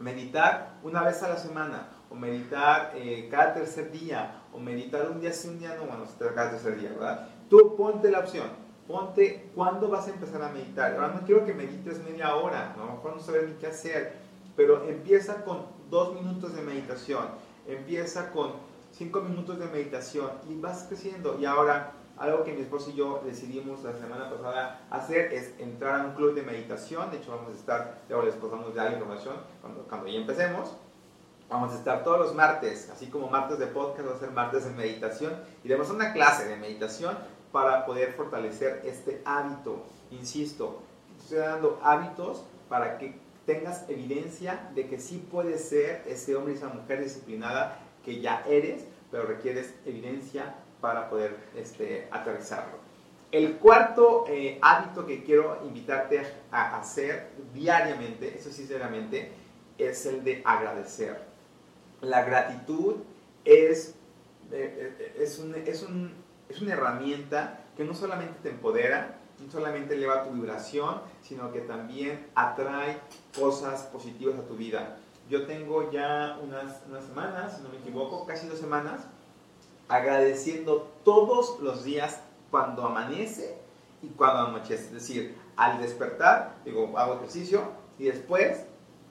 Meditar 0.00 0.80
una 0.82 1.04
vez 1.04 1.22
a 1.22 1.28
la 1.28 1.36
semana, 1.36 1.90
o 2.10 2.16
meditar 2.16 2.90
eh, 2.96 3.28
cada 3.30 3.54
tercer 3.54 3.92
día, 3.92 4.42
o 4.52 4.58
meditar 4.58 5.08
un 5.08 5.20
día 5.20 5.32
sí, 5.32 5.46
un 5.46 5.60
día 5.60 5.76
no, 5.76 5.84
bueno, 5.84 6.02
cada 6.34 6.50
tercer 6.50 6.80
día, 6.80 6.90
¿verdad? 6.90 7.28
Tú 7.48 7.76
ponte 7.76 8.10
la 8.10 8.18
opción 8.18 8.69
ponte 8.90 9.50
cuándo 9.54 9.88
vas 9.88 10.08
a 10.08 10.10
empezar 10.10 10.42
a 10.42 10.48
meditar. 10.48 10.94
Ahora 10.94 11.14
no 11.14 11.24
quiero 11.24 11.44
que 11.44 11.54
medites 11.54 12.02
media 12.04 12.34
hora, 12.34 12.72
a 12.74 12.76
lo 12.76 12.92
mejor 12.92 13.16
no 13.16 13.22
sabes 13.22 13.48
ni 13.48 13.54
qué 13.54 13.68
hacer, 13.68 14.14
pero 14.56 14.84
empieza 14.88 15.44
con 15.44 15.64
dos 15.90 16.14
minutos 16.14 16.54
de 16.54 16.62
meditación, 16.62 17.26
empieza 17.66 18.30
con 18.32 18.52
cinco 18.92 19.20
minutos 19.20 19.58
de 19.58 19.66
meditación 19.66 20.30
y 20.48 20.60
vas 20.60 20.84
creciendo. 20.88 21.38
Y 21.40 21.44
ahora, 21.44 21.92
algo 22.18 22.44
que 22.44 22.52
mi 22.52 22.60
esposo 22.60 22.90
y 22.90 22.94
yo 22.94 23.22
decidimos 23.24 23.82
la 23.84 23.92
semana 23.92 24.28
pasada 24.28 24.80
hacer 24.90 25.32
es 25.32 25.54
entrar 25.58 26.00
a 26.00 26.04
un 26.04 26.14
club 26.14 26.34
de 26.34 26.42
meditación. 26.42 27.10
De 27.10 27.18
hecho, 27.18 27.30
vamos 27.30 27.54
a 27.54 27.56
estar, 27.56 27.98
luego 28.08 28.24
les 28.24 28.34
pasamos 28.34 28.74
la 28.74 28.92
información 28.92 29.36
cuando, 29.60 29.82
cuando 29.84 30.08
ya 30.08 30.18
empecemos. 30.18 30.76
Vamos 31.48 31.72
a 31.72 31.76
estar 31.76 32.04
todos 32.04 32.18
los 32.18 32.34
martes, 32.34 32.90
así 32.92 33.06
como 33.06 33.28
martes 33.28 33.58
de 33.58 33.66
podcast, 33.66 34.08
va 34.08 34.14
a 34.14 34.18
ser 34.18 34.30
martes 34.30 34.64
de 34.64 34.70
meditación. 34.70 35.32
Y 35.64 35.68
demos 35.68 35.90
una 35.90 36.12
clase 36.12 36.46
de 36.46 36.56
meditación 36.56 37.16
para 37.52 37.86
poder 37.86 38.12
fortalecer 38.12 38.82
este 38.84 39.20
hábito. 39.24 39.84
Insisto, 40.10 40.82
estoy 41.18 41.38
dando 41.38 41.80
hábitos 41.82 42.44
para 42.68 42.98
que 42.98 43.14
tengas 43.46 43.88
evidencia 43.88 44.70
de 44.74 44.86
que 44.86 44.98
sí 44.98 45.26
puedes 45.30 45.68
ser 45.68 46.04
ese 46.06 46.36
hombre 46.36 46.54
y 46.54 46.56
esa 46.56 46.68
mujer 46.68 47.02
disciplinada 47.02 47.78
que 48.04 48.20
ya 48.20 48.44
eres, 48.48 48.84
pero 49.10 49.24
requieres 49.24 49.74
evidencia 49.84 50.54
para 50.80 51.10
poder 51.10 51.36
este, 51.56 52.08
aterrizarlo. 52.10 52.78
El 53.32 53.58
cuarto 53.58 54.24
eh, 54.28 54.58
hábito 54.60 55.06
que 55.06 55.22
quiero 55.22 55.60
invitarte 55.64 56.20
a 56.50 56.78
hacer 56.78 57.30
diariamente, 57.54 58.36
eso 58.36 58.50
sinceramente, 58.50 59.30
es 59.78 60.04
el 60.06 60.24
de 60.24 60.42
agradecer. 60.44 61.22
La 62.00 62.24
gratitud 62.24 62.96
es, 63.44 63.94
eh, 64.50 64.96
eh, 64.98 65.16
es, 65.20 65.38
un, 65.38 65.54
es, 65.54 65.82
un, 65.82 66.12
es 66.50 66.60
una 66.60 66.72
herramienta 66.72 67.60
que 67.76 67.84
no 67.84 67.94
solamente 67.94 68.34
te 68.42 68.50
empodera, 68.50 69.16
no 69.38 69.50
solamente 69.50 69.94
eleva 69.94 70.24
tu 70.24 70.30
vibración, 70.30 71.00
sino 71.22 71.52
que 71.52 71.60
también 71.60 72.28
atrae 72.34 73.00
cosas 73.38 73.84
positivas 73.84 74.38
a 74.38 74.42
tu 74.42 74.56
vida. 74.56 74.96
Yo 75.30 75.46
tengo 75.46 75.90
ya 75.90 76.38
unas, 76.42 76.82
unas 76.88 77.04
semanas, 77.04 77.56
si 77.56 77.62
no 77.62 77.68
me 77.68 77.78
equivoco, 77.78 78.26
casi 78.26 78.48
dos 78.48 78.58
semanas, 78.58 79.02
agradeciendo 79.88 80.90
todos 81.04 81.60
los 81.60 81.84
días 81.84 82.20
cuando 82.50 82.84
amanece 82.84 83.56
y 84.02 84.08
cuando 84.08 84.48
anochece. 84.48 84.86
Es 84.86 84.92
decir, 84.92 85.36
al 85.56 85.80
despertar, 85.80 86.56
digo, 86.64 86.98
hago 86.98 87.14
ejercicio 87.14 87.62
y 87.98 88.04
después 88.04 88.66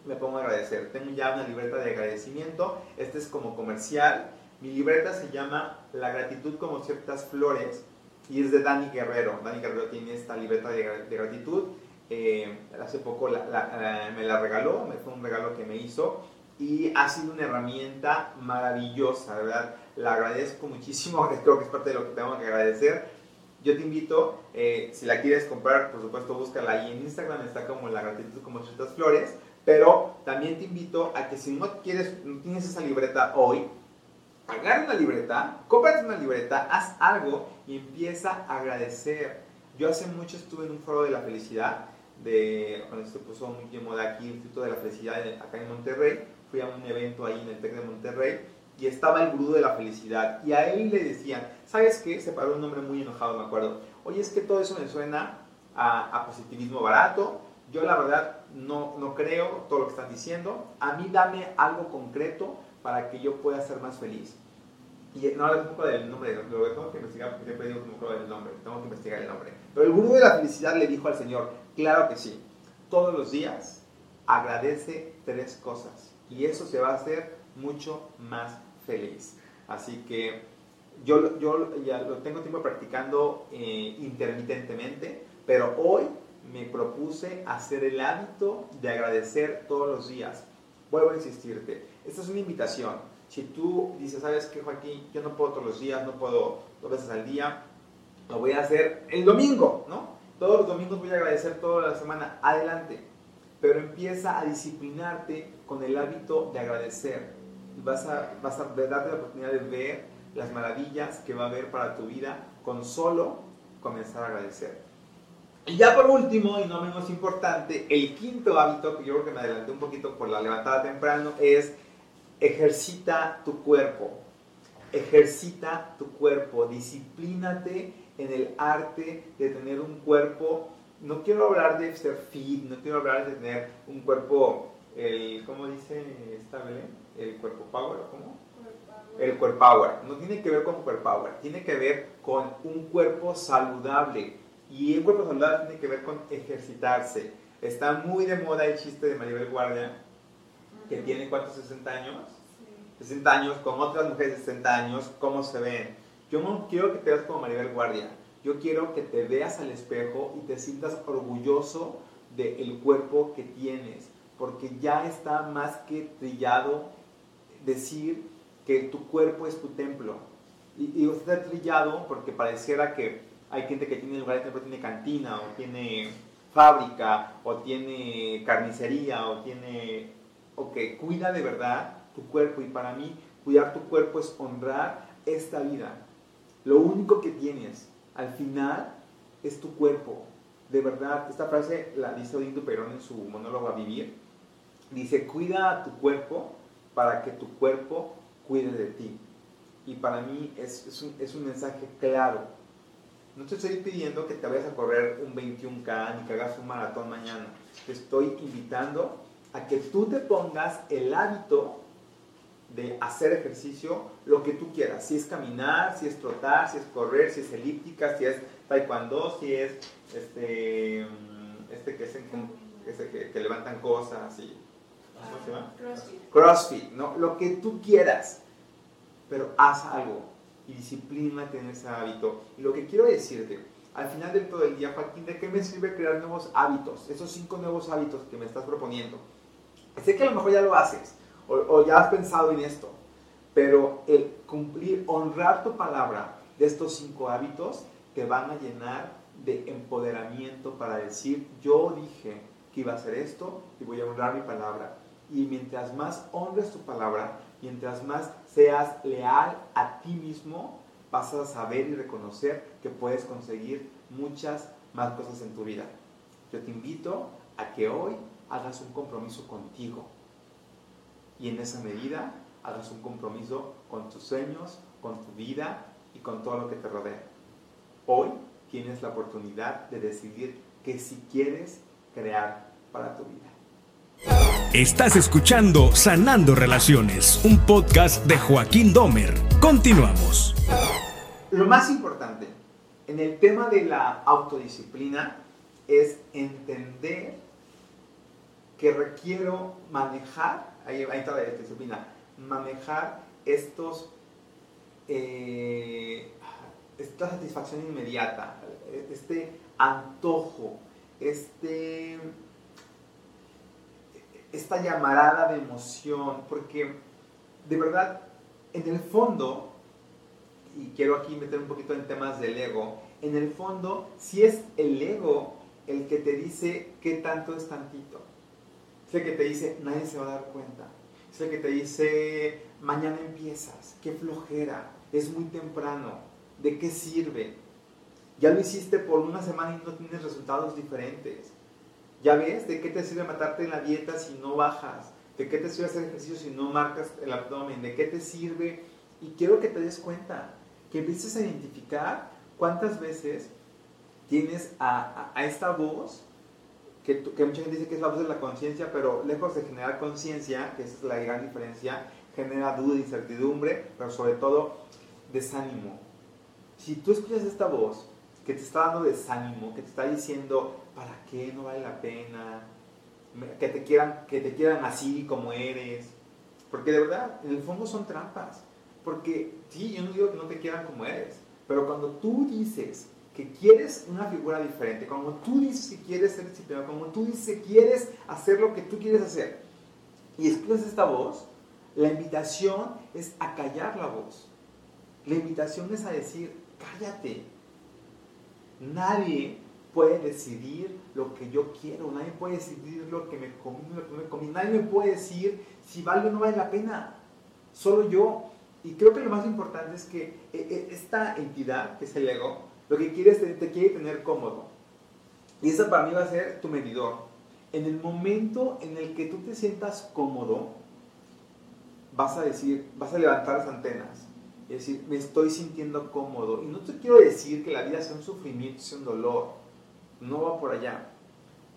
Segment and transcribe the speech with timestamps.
[0.06, 0.92] me pongo a agradecer.
[0.92, 2.82] Tengo ya una libreta de agradecimiento.
[2.98, 4.32] Este es como comercial.
[4.62, 7.84] Mi libreta se llama La gratitud como ciertas flores
[8.30, 9.40] y es de Dani Guerrero.
[9.44, 11.70] Dani Guerrero tiene esta libreta de, gratitud.
[12.10, 16.24] Eh, hace poco me la regaló, fue un regalo que me hizo
[16.60, 19.76] y ha sido una herramienta maravillosa, ¿verdad?
[19.96, 23.06] La agradezco muchísimo, creo que es parte de lo que tengo que agradecer.
[23.64, 27.66] Yo te invito, eh, si la quieres comprar, por supuesto, búscala ahí en Instagram, está
[27.66, 32.24] como la gratitud como ciertas flores, pero también te invito a que si no quieres,
[32.24, 33.68] no tienes esa libreta hoy,
[34.52, 39.42] agarra una libreta, cómprate una libreta, haz algo y empieza a agradecer.
[39.78, 41.86] Yo hace mucho estuve en un foro de la felicidad,
[42.24, 46.26] de, cuando se puso muy de moda aquí, Instituto de la Felicidad acá en Monterrey,
[46.52, 48.40] fui a un evento ahí en el TEC de Monterrey
[48.78, 52.20] y estaba el gurú de la felicidad y a él le decían, ¿sabes qué?
[52.20, 53.82] Se paró un hombre muy enojado, me acuerdo.
[54.04, 55.40] Oye, es que todo eso me suena
[55.76, 60.66] a, a positivismo barato, yo la verdad no, no creo todo lo que están diciendo,
[60.80, 64.36] a mí dame algo concreto para que yo pueda ser más feliz.
[65.16, 68.20] Y no hablo un del nombre, lo tengo que investigar porque siempre digo que me
[68.20, 69.54] del nombre, tengo que investigar el nombre.
[69.74, 72.40] Pero el gurú de la felicidad le dijo al Señor, claro que sí,
[72.90, 73.84] todos los días
[74.28, 79.38] agradece tres cosas y eso se va a hacer mucho más feliz.
[79.68, 80.42] Así que
[81.06, 86.04] yo, yo ya lo tengo tiempo practicando eh, intermitentemente, pero hoy
[86.52, 90.46] me propuse hacer el hábito de agradecer todos los días.
[90.92, 92.96] Vuelvo a insistirte, esta es una invitación.
[93.28, 95.08] Si tú dices, ¿sabes qué, Joaquín?
[95.14, 97.64] Yo no puedo todos los días, no puedo dos veces al día,
[98.28, 100.18] lo voy a hacer el domingo, ¿no?
[100.40, 103.00] Todos los domingos voy a agradecer toda la semana, adelante.
[103.62, 107.34] Pero empieza a disciplinarte con el hábito de agradecer.
[107.84, 111.72] Vas a, vas a darte la oportunidad de ver las maravillas que va a haber
[111.72, 113.40] para tu vida con solo
[113.82, 114.82] comenzar a agradecer.
[115.66, 119.32] Y ya por último, y no menos importante, el quinto hábito, que yo creo que
[119.32, 121.76] me adelanté un poquito por la levantada temprano, es
[122.40, 124.12] ejercita tu cuerpo.
[124.92, 130.70] Ejercita tu cuerpo, disciplínate en el arte de tener un cuerpo.
[131.02, 135.68] No quiero hablar de ser fit, no quiero hablar de tener un cuerpo, el, ¿cómo
[135.68, 136.04] dice
[136.40, 136.88] esta Belén?
[137.18, 138.36] El cuerpo power, ¿cómo?
[139.20, 139.92] El cuerpo power.
[140.08, 144.38] No tiene que ver con cuerpo power, tiene que ver con un cuerpo saludable
[144.70, 147.32] y el cuerpo saludable tiene que ver con ejercitarse.
[147.62, 150.04] Está muy de moda el chiste de Maribel Guardia,
[150.90, 152.16] que tiene cuántos 60 años.
[153.00, 155.96] 60 años, con otras mujeres de 60 años, ¿cómo se ven?
[156.30, 158.10] Yo no quiero que te veas como Maribel Guardia.
[158.44, 162.00] Yo quiero que te veas al espejo y te sientas orgulloso
[162.36, 164.10] del cuerpo que tienes.
[164.38, 166.90] Porque ya está más que trillado
[167.66, 168.24] decir
[168.66, 170.16] que tu cuerpo es tu templo.
[170.78, 175.38] Y, y está trillado porque pareciera que hay gente que tiene lugares que tiene cantina
[175.38, 176.12] o tiene
[176.54, 180.19] fábrica o tiene carnicería o tiene...
[180.60, 185.62] Ok, cuida de verdad tu cuerpo y para mí cuidar tu cuerpo es honrar esta
[185.62, 186.06] vida.
[186.66, 188.94] Lo único que tienes al final
[189.42, 190.26] es tu cuerpo.
[190.70, 194.18] De verdad, esta frase la dice Odín Perón en su monólogo a vivir.
[194.92, 196.56] Dice, cuida tu cuerpo
[196.94, 199.18] para que tu cuerpo cuide de ti.
[199.86, 202.60] Y para mí es, es, un, es un mensaje claro
[203.40, 206.68] no te estoy pidiendo que te vayas a correr un 21K ni que hagas un
[206.68, 207.48] maratón mañana.
[207.86, 211.80] Te estoy invitando a que tú te pongas el hábito
[212.76, 215.06] de hacer ejercicio, lo que tú quieras.
[215.06, 219.38] Si es caminar, si es trotar, si es correr, si es elíptica, si es taekwondo,
[219.40, 219.72] si es
[220.16, 224.56] este, mm, este que, es que, levantan cosas y...
[225.14, 225.74] ¿Cómo se llama?
[225.78, 226.30] Crossfit.
[226.30, 227.18] Crossfit, ¿no?
[227.18, 228.42] Lo que tú quieras,
[229.30, 230.22] pero haz algo
[230.68, 232.44] y disciplínate en ese hábito.
[232.58, 233.60] Y lo que quiero decirte,
[233.96, 237.10] al final del todo el día, Joaquín, ¿de qué me sirve crear nuevos hábitos?
[237.10, 239.18] Esos cinco nuevos hábitos que me estás proponiendo.
[240.04, 241.16] Sé que a lo mejor ya lo haces
[241.48, 242.90] o, ya has pensado en esto,
[243.54, 249.12] pero el cumplir, honrar tu palabra de estos cinco hábitos te van a llenar
[249.44, 252.42] de empoderamiento para decir, yo dije
[252.74, 254.98] que iba a hacer esto y voy a honrar mi palabra.
[255.32, 260.80] Y mientras más honres tu palabra, mientras más seas leal a ti mismo,
[261.12, 265.86] vas a saber y reconocer que puedes conseguir muchas más cosas en tu vida.
[266.52, 268.16] Yo te invito a que hoy
[268.50, 270.08] hagas un compromiso contigo
[271.40, 272.34] y en esa medida
[272.64, 276.88] hagas un compromiso con tus sueños, con tu vida y con todo lo que te
[276.88, 277.24] rodea.
[278.06, 278.30] Hoy
[278.70, 281.82] tienes la oportunidad de decidir qué si quieres
[282.14, 283.50] crear para tu vida.
[284.74, 289.34] Estás escuchando Sanando Relaciones, un podcast de Joaquín Domer.
[289.62, 290.56] Continuamos.
[291.52, 292.48] Lo más importante
[293.08, 295.38] en el tema de la autodisciplina
[295.88, 297.49] es entender
[298.80, 304.10] que requiero manejar, ahí, está la disciplina, manejar estos,
[305.08, 306.32] eh,
[306.98, 308.56] esta satisfacción inmediata,
[309.12, 310.80] este antojo,
[311.20, 312.20] este
[314.52, 316.96] esta llamarada de emoción, porque
[317.68, 318.22] de verdad,
[318.74, 319.74] en el fondo,
[320.76, 324.62] y quiero aquí meter un poquito en temas del ego, en el fondo, si es
[324.78, 325.54] el ego
[325.88, 328.22] el que te dice qué tanto es tantito,
[329.10, 330.88] es el que te dice nadie se va a dar cuenta,
[331.34, 336.20] es el que te dice mañana empiezas, qué flojera, es muy temprano,
[336.62, 337.56] ¿de qué sirve?
[338.40, 341.52] Ya lo hiciste por una semana y no tienes resultados diferentes
[342.24, 345.12] ya ves, ¿de qué te sirve matarte en la dieta si no bajas?
[345.38, 347.82] ¿De qué te sirve hacer ejercicio si no marcas el abdomen?
[347.82, 348.84] ¿De qué te sirve?
[349.22, 350.54] Y quiero que te des cuenta,
[350.92, 353.50] que empieces a identificar cuántas veces
[354.28, 356.26] tienes a, esta voz,
[357.10, 359.64] que, que, mucha gente dice que es la voz de la conciencia, pero lejos de
[359.64, 364.78] generar conciencia, que es la gran diferencia, genera duda, incertidumbre, pero sobre todo
[365.34, 366.00] desánimo.
[366.78, 368.08] Si tú escuchas esta voz
[368.46, 371.52] que te está dando desánimo, que te está diciendo, ¿para qué?
[371.52, 372.68] No vale la pena.
[373.60, 376.12] Que te quieran, que te quieran así como eres.
[376.70, 378.64] Porque de verdad, en el fondo son trampas.
[379.04, 381.40] Porque sí, yo no digo que no te quieran como eres.
[381.68, 386.50] Pero cuando tú dices que quieres una figura diferente, cuando tú dices que quieres ser
[386.50, 389.62] disciplinado, cuando tú dices que quieres hacer lo que tú quieres hacer,
[390.38, 391.46] y escuchas esta voz,
[391.96, 394.50] la invitación es a callar la voz.
[395.26, 397.44] La invitación es a decir, cállate.
[398.82, 399.60] Nadie
[399.94, 404.16] puede decidir lo que yo quiero, nadie puede decidir lo que me comí, lo que
[404.16, 407.16] me comí, nadie me puede decir si vale o no vale la pena,
[407.72, 408.50] solo yo.
[408.84, 412.28] Y creo que lo más importante es que eh, eh, esta entidad, que es el
[412.28, 414.66] ego, lo que quiere es te quiere tener cómodo.
[415.62, 417.30] Y eso para mí va a ser tu medidor.
[417.72, 420.70] En el momento en el que tú te sientas cómodo,
[422.16, 424.28] vas a decir, vas a levantar las antenas.
[424.70, 426.64] Es decir, me estoy sintiendo cómodo.
[426.64, 429.60] Y no te quiero decir que la vida sea un sufrimiento, sea un dolor
[430.22, 431.10] no va por allá.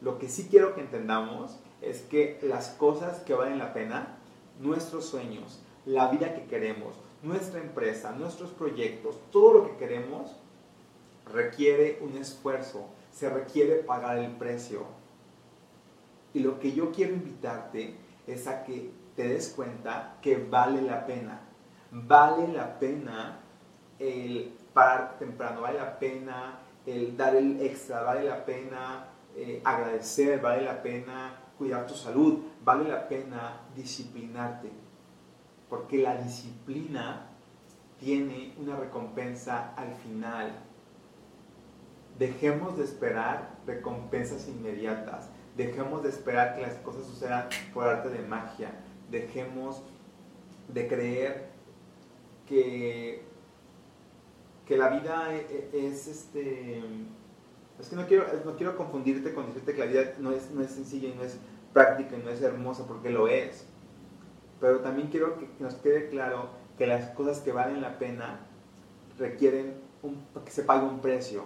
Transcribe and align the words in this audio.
Lo 0.01 0.19
que 0.19 0.29
sí 0.29 0.49
quiero 0.51 0.75
que 0.75 0.81
entendamos 0.81 1.59
es 1.81 2.03
que 2.03 2.39
las 2.43 2.71
cosas 2.71 3.21
que 3.21 3.35
valen 3.35 3.59
la 3.59 3.73
pena, 3.73 4.19
nuestros 4.61 5.07
sueños, 5.07 5.61
la 5.87 6.09
vida 6.11 6.35
que 6.35 6.47
queremos, 6.47 6.95
nuestra 7.23 7.61
empresa, 7.61 8.13
nuestros 8.13 8.51
proyectos, 8.51 9.17
todo 9.31 9.55
lo 9.55 9.67
que 9.67 9.77
queremos, 9.77 10.33
requiere 11.33 11.99
un 12.01 12.17
esfuerzo, 12.17 12.89
se 13.11 13.29
requiere 13.29 13.77
pagar 13.77 14.19
el 14.19 14.33
precio. 14.33 14.87
Y 16.35 16.41
lo 16.41 16.59
que 16.59 16.73
yo 16.73 16.93
quiero 16.93 17.15
invitarte 17.15 17.97
es 18.27 18.47
a 18.47 18.65
que 18.65 18.91
te 19.17 19.29
des 19.29 19.49
cuenta 19.51 20.17
que 20.23 20.37
vale 20.37 20.83
la 20.83 21.07
pena. 21.07 21.41
Vale 21.91 22.49
la 22.49 22.79
pena 22.79 23.41
el 23.99 24.55
parar 24.73 25.19
temprano, 25.19 25.61
vale 25.61 25.79
la 25.79 25.99
pena 25.99 26.59
el 26.87 27.17
dar 27.17 27.37
el 27.37 27.61
extra, 27.61 28.03
vale 28.03 28.25
la 28.25 28.45
pena 28.45 29.09
eh, 29.37 29.61
agradecer, 29.65 30.41
vale 30.41 30.63
la 30.63 30.83
pena 30.83 31.37
cuidar 31.59 31.87
tu 31.87 31.95
salud, 31.95 32.41
vale 32.65 32.89
la 32.89 33.07
pena 33.09 33.61
disciplinarte, 33.77 34.71
porque 35.69 35.99
la 35.99 36.17
disciplina 36.17 37.27
tiene 37.99 38.55
una 38.59 38.77
recompensa 38.77 39.75
al 39.77 39.95
final. 39.95 40.53
Dejemos 42.19 42.77
de 42.77 42.85
esperar 42.85 43.59
recompensas 43.67 44.49
inmediatas, 44.49 45.29
dejemos 45.57 46.03
de 46.03 46.11
esperar 46.11 46.55
que 46.55 46.63
las 46.63 46.75
cosas 46.77 47.07
sucedan 47.07 47.49
por 47.73 47.87
arte 47.87 48.11
de 48.11 48.23
magia, 48.23 48.71
dejemos 49.11 49.83
de 50.69 50.89
creer 50.89 51.51
que 52.47 53.33
que 54.67 54.77
la 54.77 54.89
vida 54.89 55.35
e, 55.35 55.69
e, 55.73 55.87
es, 55.89 56.07
este... 56.07 56.83
Es 57.79 57.89
que 57.89 57.97
no 57.97 58.07
quiero, 58.07 58.27
no 58.45 58.57
quiero 58.57 58.77
confundirte 58.77 59.35
con 59.35 59.47
decirte 59.47 59.75
que 59.75 59.81
la 59.81 59.87
vida 59.87 60.15
no 60.19 60.33
es, 60.33 60.51
no 60.51 60.63
es 60.63 60.71
sencilla 60.71 61.09
y 61.09 61.15
no 61.15 61.25
es 61.25 61.37
práctica 61.73 62.17
y 62.17 62.23
no 62.23 62.31
es 62.31 62.41
hermosa, 62.43 62.87
porque 62.87 63.11
lo 63.11 63.29
es. 63.29 63.67
Pero 64.61 64.81
también 64.81 65.09
quiero 65.09 65.39
que, 65.39 65.49
nos 65.59 65.75
quede 65.75 66.09
claro 66.09 66.51
que 66.79 66.87
las 66.87 67.11
cosas 67.11 67.41
que 67.41 67.51
valen 67.51 67.81
la 67.81 67.99
pena 67.99 68.41
requieren 69.19 69.75
que 70.45 70.51
se 70.51 70.63
pague 70.63 70.87
un 70.87 71.01
precio. 71.01 71.45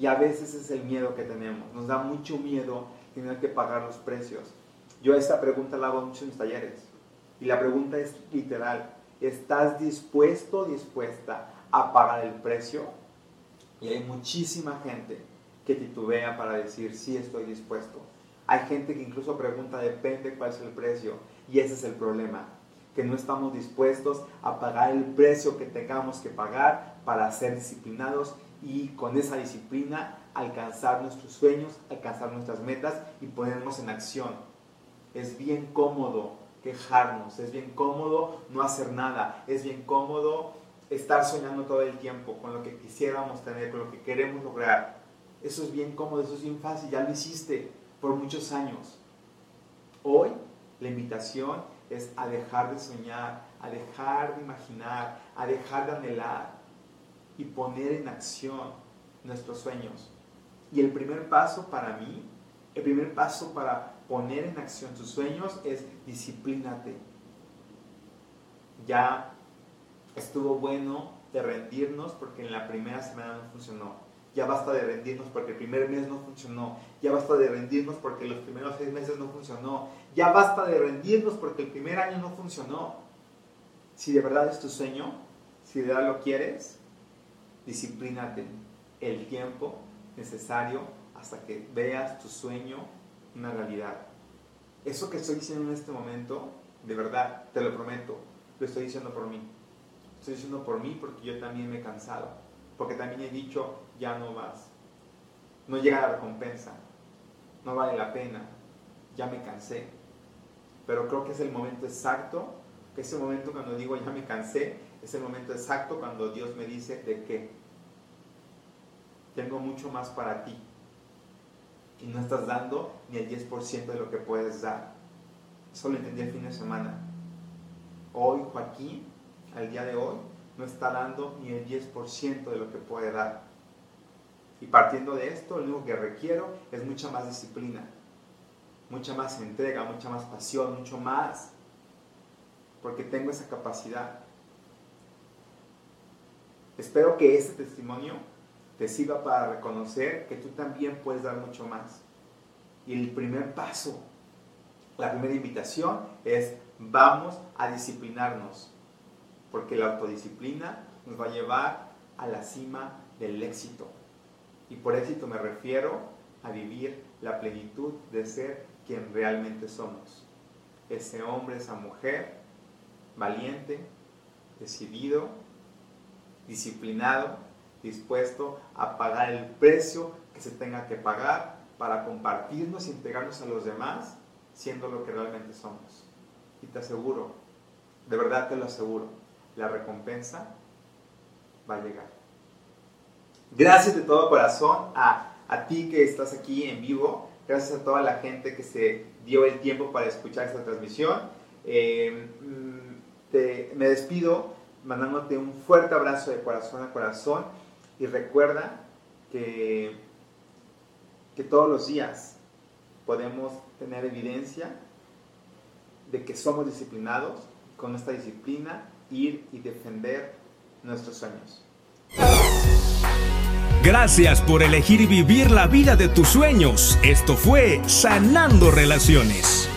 Y 0.00 0.06
a 0.06 0.14
veces 0.14 0.54
es 0.54 0.70
el 0.70 0.82
miedo 0.84 1.14
que 1.14 1.24
tenemos. 1.24 1.72
Nos 1.74 1.86
da 1.86 1.98
mucho 1.98 2.38
miedo 2.38 2.86
tener 3.14 3.38
que 3.38 3.48
pagar 3.48 3.82
los 3.82 3.96
precios. 3.96 4.54
Yo 5.02 5.14
esta 5.14 5.40
pregunta 5.40 5.76
la 5.76 5.88
hago 5.88 6.00
mucho 6.00 6.22
en 6.22 6.28
mis 6.28 6.38
talleres. 6.38 6.84
Y 7.38 7.44
la 7.44 7.60
pregunta 7.60 7.98
es 7.98 8.16
literal. 8.32 8.94
¿Estás 9.20 9.78
dispuesto 9.78 10.64
dispuesta 10.64 11.50
a 11.70 11.92
pagar 11.92 12.24
el 12.24 12.34
precio. 12.34 12.82
Y 13.80 13.88
hay 13.88 14.02
muchísima 14.04 14.80
gente 14.84 15.20
que 15.66 15.74
titubea 15.74 16.36
para 16.36 16.52
decir, 16.52 16.96
sí 16.96 17.16
estoy 17.16 17.44
dispuesto. 17.44 18.00
Hay 18.46 18.60
gente 18.66 18.94
que 18.94 19.02
incluso 19.02 19.38
pregunta, 19.38 19.78
depende 19.78 20.34
cuál 20.34 20.50
es 20.50 20.60
el 20.60 20.70
precio. 20.70 21.14
Y 21.50 21.60
ese 21.60 21.74
es 21.74 21.84
el 21.84 21.92
problema, 21.92 22.48
que 22.94 23.04
no 23.04 23.14
estamos 23.14 23.52
dispuestos 23.52 24.22
a 24.42 24.58
pagar 24.58 24.90
el 24.92 25.04
precio 25.04 25.56
que 25.56 25.66
tengamos 25.66 26.18
que 26.18 26.30
pagar 26.30 26.96
para 27.04 27.30
ser 27.32 27.54
disciplinados 27.54 28.34
y 28.62 28.88
con 28.88 29.16
esa 29.16 29.36
disciplina 29.36 30.18
alcanzar 30.34 31.02
nuestros 31.02 31.32
sueños, 31.32 31.78
alcanzar 31.90 32.32
nuestras 32.32 32.60
metas 32.60 32.94
y 33.20 33.26
ponernos 33.26 33.78
en 33.78 33.90
acción. 33.90 34.34
Es 35.14 35.38
bien 35.38 35.70
cómodo 35.72 36.34
quejarnos, 36.62 37.38
es 37.38 37.52
bien 37.52 37.72
cómodo 37.74 38.42
no 38.50 38.62
hacer 38.62 38.92
nada, 38.92 39.44
es 39.46 39.64
bien 39.64 39.82
cómodo 39.82 40.52
estar 40.90 41.24
soñando 41.24 41.64
todo 41.64 41.82
el 41.82 41.98
tiempo 41.98 42.38
con 42.38 42.52
lo 42.52 42.62
que 42.62 42.76
quisiéramos 42.76 43.42
tener, 43.44 43.70
con 43.70 43.80
lo 43.80 43.90
que 43.90 44.02
queremos 44.02 44.44
lograr. 44.44 45.00
Eso 45.42 45.62
es 45.62 45.72
bien 45.72 45.92
cómodo, 45.92 46.22
eso 46.22 46.34
es 46.34 46.42
bien 46.42 46.58
fácil, 46.60 46.90
ya 46.90 47.02
lo 47.02 47.10
hiciste. 47.10 47.72
por 48.00 48.14
muchos 48.14 48.50
años. 48.52 48.98
Hoy 50.02 50.30
la 50.80 50.88
invitación 50.88 51.62
es 51.90 52.10
a 52.16 52.26
dejar 52.26 52.72
de 52.72 52.78
soñar, 52.78 53.42
a 53.60 53.68
dejar 53.68 54.36
de 54.36 54.42
imaginar, 54.42 55.20
a 55.36 55.46
dejar 55.46 55.84
de 55.84 55.92
anhelar 55.92 56.59
y 57.40 57.44
poner 57.44 57.92
en 57.92 58.08
acción 58.08 58.72
nuestros 59.24 59.58
sueños. 59.58 60.12
Y 60.72 60.80
el 60.80 60.92
primer 60.92 61.28
paso 61.28 61.70
para 61.70 61.96
mí, 61.96 62.22
el 62.74 62.82
primer 62.82 63.14
paso 63.14 63.52
para 63.54 63.94
poner 64.08 64.44
en 64.44 64.58
acción 64.58 64.94
tus 64.94 65.10
sueños 65.10 65.60
es 65.64 65.84
disciplínate. 66.06 66.96
Ya 68.86 69.32
estuvo 70.14 70.56
bueno 70.56 71.12
de 71.32 71.42
rendirnos 71.42 72.12
porque 72.12 72.44
en 72.44 72.52
la 72.52 72.68
primera 72.68 73.02
semana 73.02 73.36
no 73.36 73.50
funcionó 73.50 74.10
ya 74.34 74.46
basta 74.46 74.72
de 74.72 74.82
rendirnos 74.82 75.28
porque 75.28 75.52
el 75.52 75.56
primer 75.56 75.88
mes 75.88 76.08
no 76.08 76.20
funcionó, 76.20 76.78
ya 77.02 77.12
basta 77.12 77.36
de 77.36 77.48
rendirnos 77.48 77.96
porque 77.96 78.26
los 78.26 78.38
primeros 78.38 78.76
seis 78.78 78.92
meses 78.92 79.18
no 79.18 79.28
funcionó, 79.28 79.88
ya 80.14 80.30
basta 80.30 80.66
de 80.66 80.78
rendirnos 80.78 81.34
porque 81.34 81.62
el 81.62 81.68
primer 81.70 81.98
año 81.98 82.18
no 82.18 82.30
funcionó. 82.30 82.96
Si 83.96 84.12
de 84.12 84.20
verdad 84.20 84.48
es 84.48 84.60
tu 84.60 84.68
sueño, 84.68 85.14
si 85.64 85.80
de 85.80 85.88
verdad 85.88 86.06
lo 86.06 86.20
quieres, 86.20 86.79
disciplínate 87.66 88.46
el 89.00 89.26
tiempo 89.26 89.78
necesario 90.16 90.82
hasta 91.14 91.44
que 91.44 91.68
veas 91.74 92.18
tu 92.18 92.28
sueño 92.28 92.78
una 93.34 93.52
realidad. 93.52 94.06
Eso 94.84 95.10
que 95.10 95.18
estoy 95.18 95.36
diciendo 95.36 95.68
en 95.68 95.74
este 95.74 95.92
momento, 95.92 96.50
de 96.84 96.94
verdad, 96.94 97.44
te 97.52 97.60
lo 97.60 97.74
prometo, 97.74 98.18
lo 98.58 98.66
estoy 98.66 98.84
diciendo 98.84 99.12
por 99.12 99.26
mí. 99.26 99.40
Estoy 100.18 100.34
diciendo 100.34 100.64
por 100.64 100.80
mí 100.80 100.96
porque 101.00 101.24
yo 101.24 101.38
también 101.38 101.70
me 101.70 101.78
he 101.78 101.82
cansado 101.82 102.50
porque 102.80 102.94
también 102.94 103.20
he 103.20 103.28
dicho, 103.28 103.74
ya 103.98 104.18
no 104.18 104.32
más. 104.32 104.70
No 105.68 105.76
llega 105.76 106.00
la 106.00 106.12
recompensa, 106.12 106.72
no 107.62 107.74
vale 107.74 107.94
la 107.94 108.10
pena, 108.10 108.40
ya 109.14 109.26
me 109.26 109.42
cansé. 109.42 109.86
Pero 110.86 111.06
creo 111.06 111.22
que 111.26 111.32
es 111.32 111.40
el 111.40 111.52
momento 111.52 111.84
exacto, 111.84 112.54
que 112.94 113.02
ese 113.02 113.18
momento 113.18 113.52
cuando 113.52 113.76
digo 113.76 113.96
ya 113.96 114.10
me 114.10 114.24
cansé, 114.24 114.78
es 115.02 115.14
el 115.14 115.22
momento 115.22 115.52
exacto 115.52 115.98
cuando 115.98 116.32
Dios 116.32 116.54
me 116.56 116.66
dice 116.66 117.02
de 117.02 117.24
qué. 117.24 117.50
Tengo 119.34 119.58
mucho 119.58 119.90
más 119.90 120.10
para 120.10 120.44
ti. 120.44 120.56
Y 122.00 122.06
no 122.06 122.20
estás 122.20 122.46
dando 122.46 123.00
ni 123.10 123.18
el 123.18 123.28
10% 123.28 123.86
de 123.86 123.98
lo 123.98 124.10
que 124.10 124.18
puedes 124.18 124.62
dar. 124.62 124.94
Eso 125.72 125.88
lo 125.88 125.96
entendí 125.96 126.22
el 126.22 126.32
fin 126.32 126.44
de 126.44 126.52
semana. 126.52 126.98
Hoy, 128.12 128.42
Joaquín, 128.52 129.06
al 129.54 129.70
día 129.70 129.84
de 129.84 129.94
hoy, 129.94 130.16
no 130.56 130.64
está 130.64 130.90
dando 130.90 131.38
ni 131.40 131.50
el 131.50 131.66
10% 131.66 132.44
de 132.44 132.56
lo 132.56 132.70
que 132.70 132.78
puede 132.78 133.12
dar. 133.12 133.44
Y 134.60 134.66
partiendo 134.66 135.14
de 135.14 135.28
esto, 135.28 135.56
lo 135.56 135.64
único 135.64 135.84
que 135.84 135.96
requiero 135.96 136.48
es 136.70 136.84
mucha 136.84 137.10
más 137.10 137.26
disciplina, 137.26 137.88
mucha 138.90 139.14
más 139.14 139.40
entrega, 139.40 139.84
mucha 139.84 140.10
más 140.10 140.24
pasión, 140.24 140.78
mucho 140.78 140.98
más, 140.98 141.52
porque 142.82 143.04
tengo 143.04 143.30
esa 143.30 143.48
capacidad. 143.48 144.20
Espero 146.80 147.18
que 147.18 147.36
este 147.36 147.62
testimonio 147.62 148.14
te 148.78 148.88
sirva 148.88 149.22
para 149.22 149.52
reconocer 149.52 150.26
que 150.28 150.36
tú 150.36 150.48
también 150.48 150.98
puedes 151.04 151.22
dar 151.22 151.36
mucho 151.36 151.66
más. 151.68 152.00
Y 152.86 152.94
el 152.94 153.10
primer 153.10 153.52
paso, 153.52 154.02
la 154.96 155.10
primera 155.10 155.34
invitación 155.34 156.00
es 156.24 156.54
vamos 156.78 157.38
a 157.58 157.70
disciplinarnos 157.70 158.72
porque 159.52 159.76
la 159.76 159.92
autodisciplina 159.92 160.86
nos 161.04 161.20
va 161.20 161.26
a 161.26 161.28
llevar 161.28 161.92
a 162.16 162.26
la 162.26 162.42
cima 162.42 162.94
del 163.18 163.42
éxito. 163.42 163.86
Y 164.70 164.76
por 164.76 164.96
éxito 164.96 165.26
me 165.26 165.36
refiero 165.36 166.00
a 166.42 166.50
vivir 166.50 167.04
la 167.20 167.40
plenitud 167.40 167.92
de 168.10 168.24
ser 168.24 168.64
quien 168.86 169.12
realmente 169.12 169.68
somos. 169.68 170.26
Ese 170.88 171.22
hombre, 171.22 171.58
esa 171.58 171.74
mujer, 171.74 172.38
valiente, 173.18 173.80
decidido, 174.58 175.28
disciplinado, 176.50 177.36
dispuesto 177.80 178.58
a 178.74 178.98
pagar 178.98 179.30
el 179.32 179.46
precio 179.46 180.10
que 180.34 180.40
se 180.40 180.50
tenga 180.50 180.88
que 180.88 180.96
pagar 180.96 181.60
para 181.78 182.04
compartirnos 182.04 182.88
y 182.88 182.90
entregarnos 182.90 183.40
a 183.40 183.46
los 183.46 183.64
demás 183.64 184.18
siendo 184.52 184.88
lo 184.88 185.04
que 185.04 185.12
realmente 185.12 185.54
somos. 185.54 186.04
Y 186.60 186.66
te 186.66 186.80
aseguro, 186.80 187.36
de 188.08 188.16
verdad 188.16 188.48
te 188.48 188.56
lo 188.56 188.64
aseguro, 188.64 189.06
la 189.56 189.68
recompensa 189.68 190.56
va 191.70 191.76
a 191.76 191.80
llegar. 191.80 192.10
Gracias 193.52 193.94
de 193.94 194.02
todo 194.02 194.28
corazón 194.28 194.90
a, 194.94 195.36
a 195.48 195.66
ti 195.66 195.88
que 195.88 196.02
estás 196.02 196.34
aquí 196.34 196.64
en 196.64 196.82
vivo. 196.82 197.30
Gracias 197.46 197.80
a 197.80 197.84
toda 197.84 198.02
la 198.02 198.14
gente 198.14 198.56
que 198.56 198.64
se 198.64 199.06
dio 199.24 199.44
el 199.44 199.60
tiempo 199.60 199.92
para 199.92 200.06
escuchar 200.06 200.48
esta 200.48 200.64
transmisión. 200.64 201.20
Eh, 201.64 202.28
mm, 202.40 203.76
me 203.76 203.88
despido 203.88 204.59
mandándote 204.84 205.36
un 205.36 205.52
fuerte 205.52 205.94
abrazo 205.94 206.30
de 206.30 206.42
corazón 206.42 206.82
a 206.82 206.92
corazón 206.92 207.44
y 207.98 208.06
recuerda 208.06 208.80
que, 209.30 209.96
que 211.36 211.44
todos 211.44 211.68
los 211.68 211.86
días 211.86 212.36
podemos 213.06 213.52
tener 213.78 214.04
evidencia 214.04 214.74
de 216.10 216.24
que 216.24 216.36
somos 216.36 216.66
disciplinados 216.66 217.40
con 217.76 217.94
esta 217.94 218.12
disciplina 218.12 218.88
ir 219.10 219.46
y 219.52 219.60
defender 219.60 220.34
nuestros 220.82 221.16
sueños. 221.16 221.64
Gracias 223.82 224.42
por 224.42 224.62
elegir 224.62 225.08
vivir 225.08 225.50
la 225.50 225.66
vida 225.66 225.96
de 225.96 226.08
tus 226.08 226.28
sueños. 226.28 226.98
Esto 227.02 227.34
fue 227.36 227.80
Sanando 227.88 228.70
Relaciones. 228.70 229.70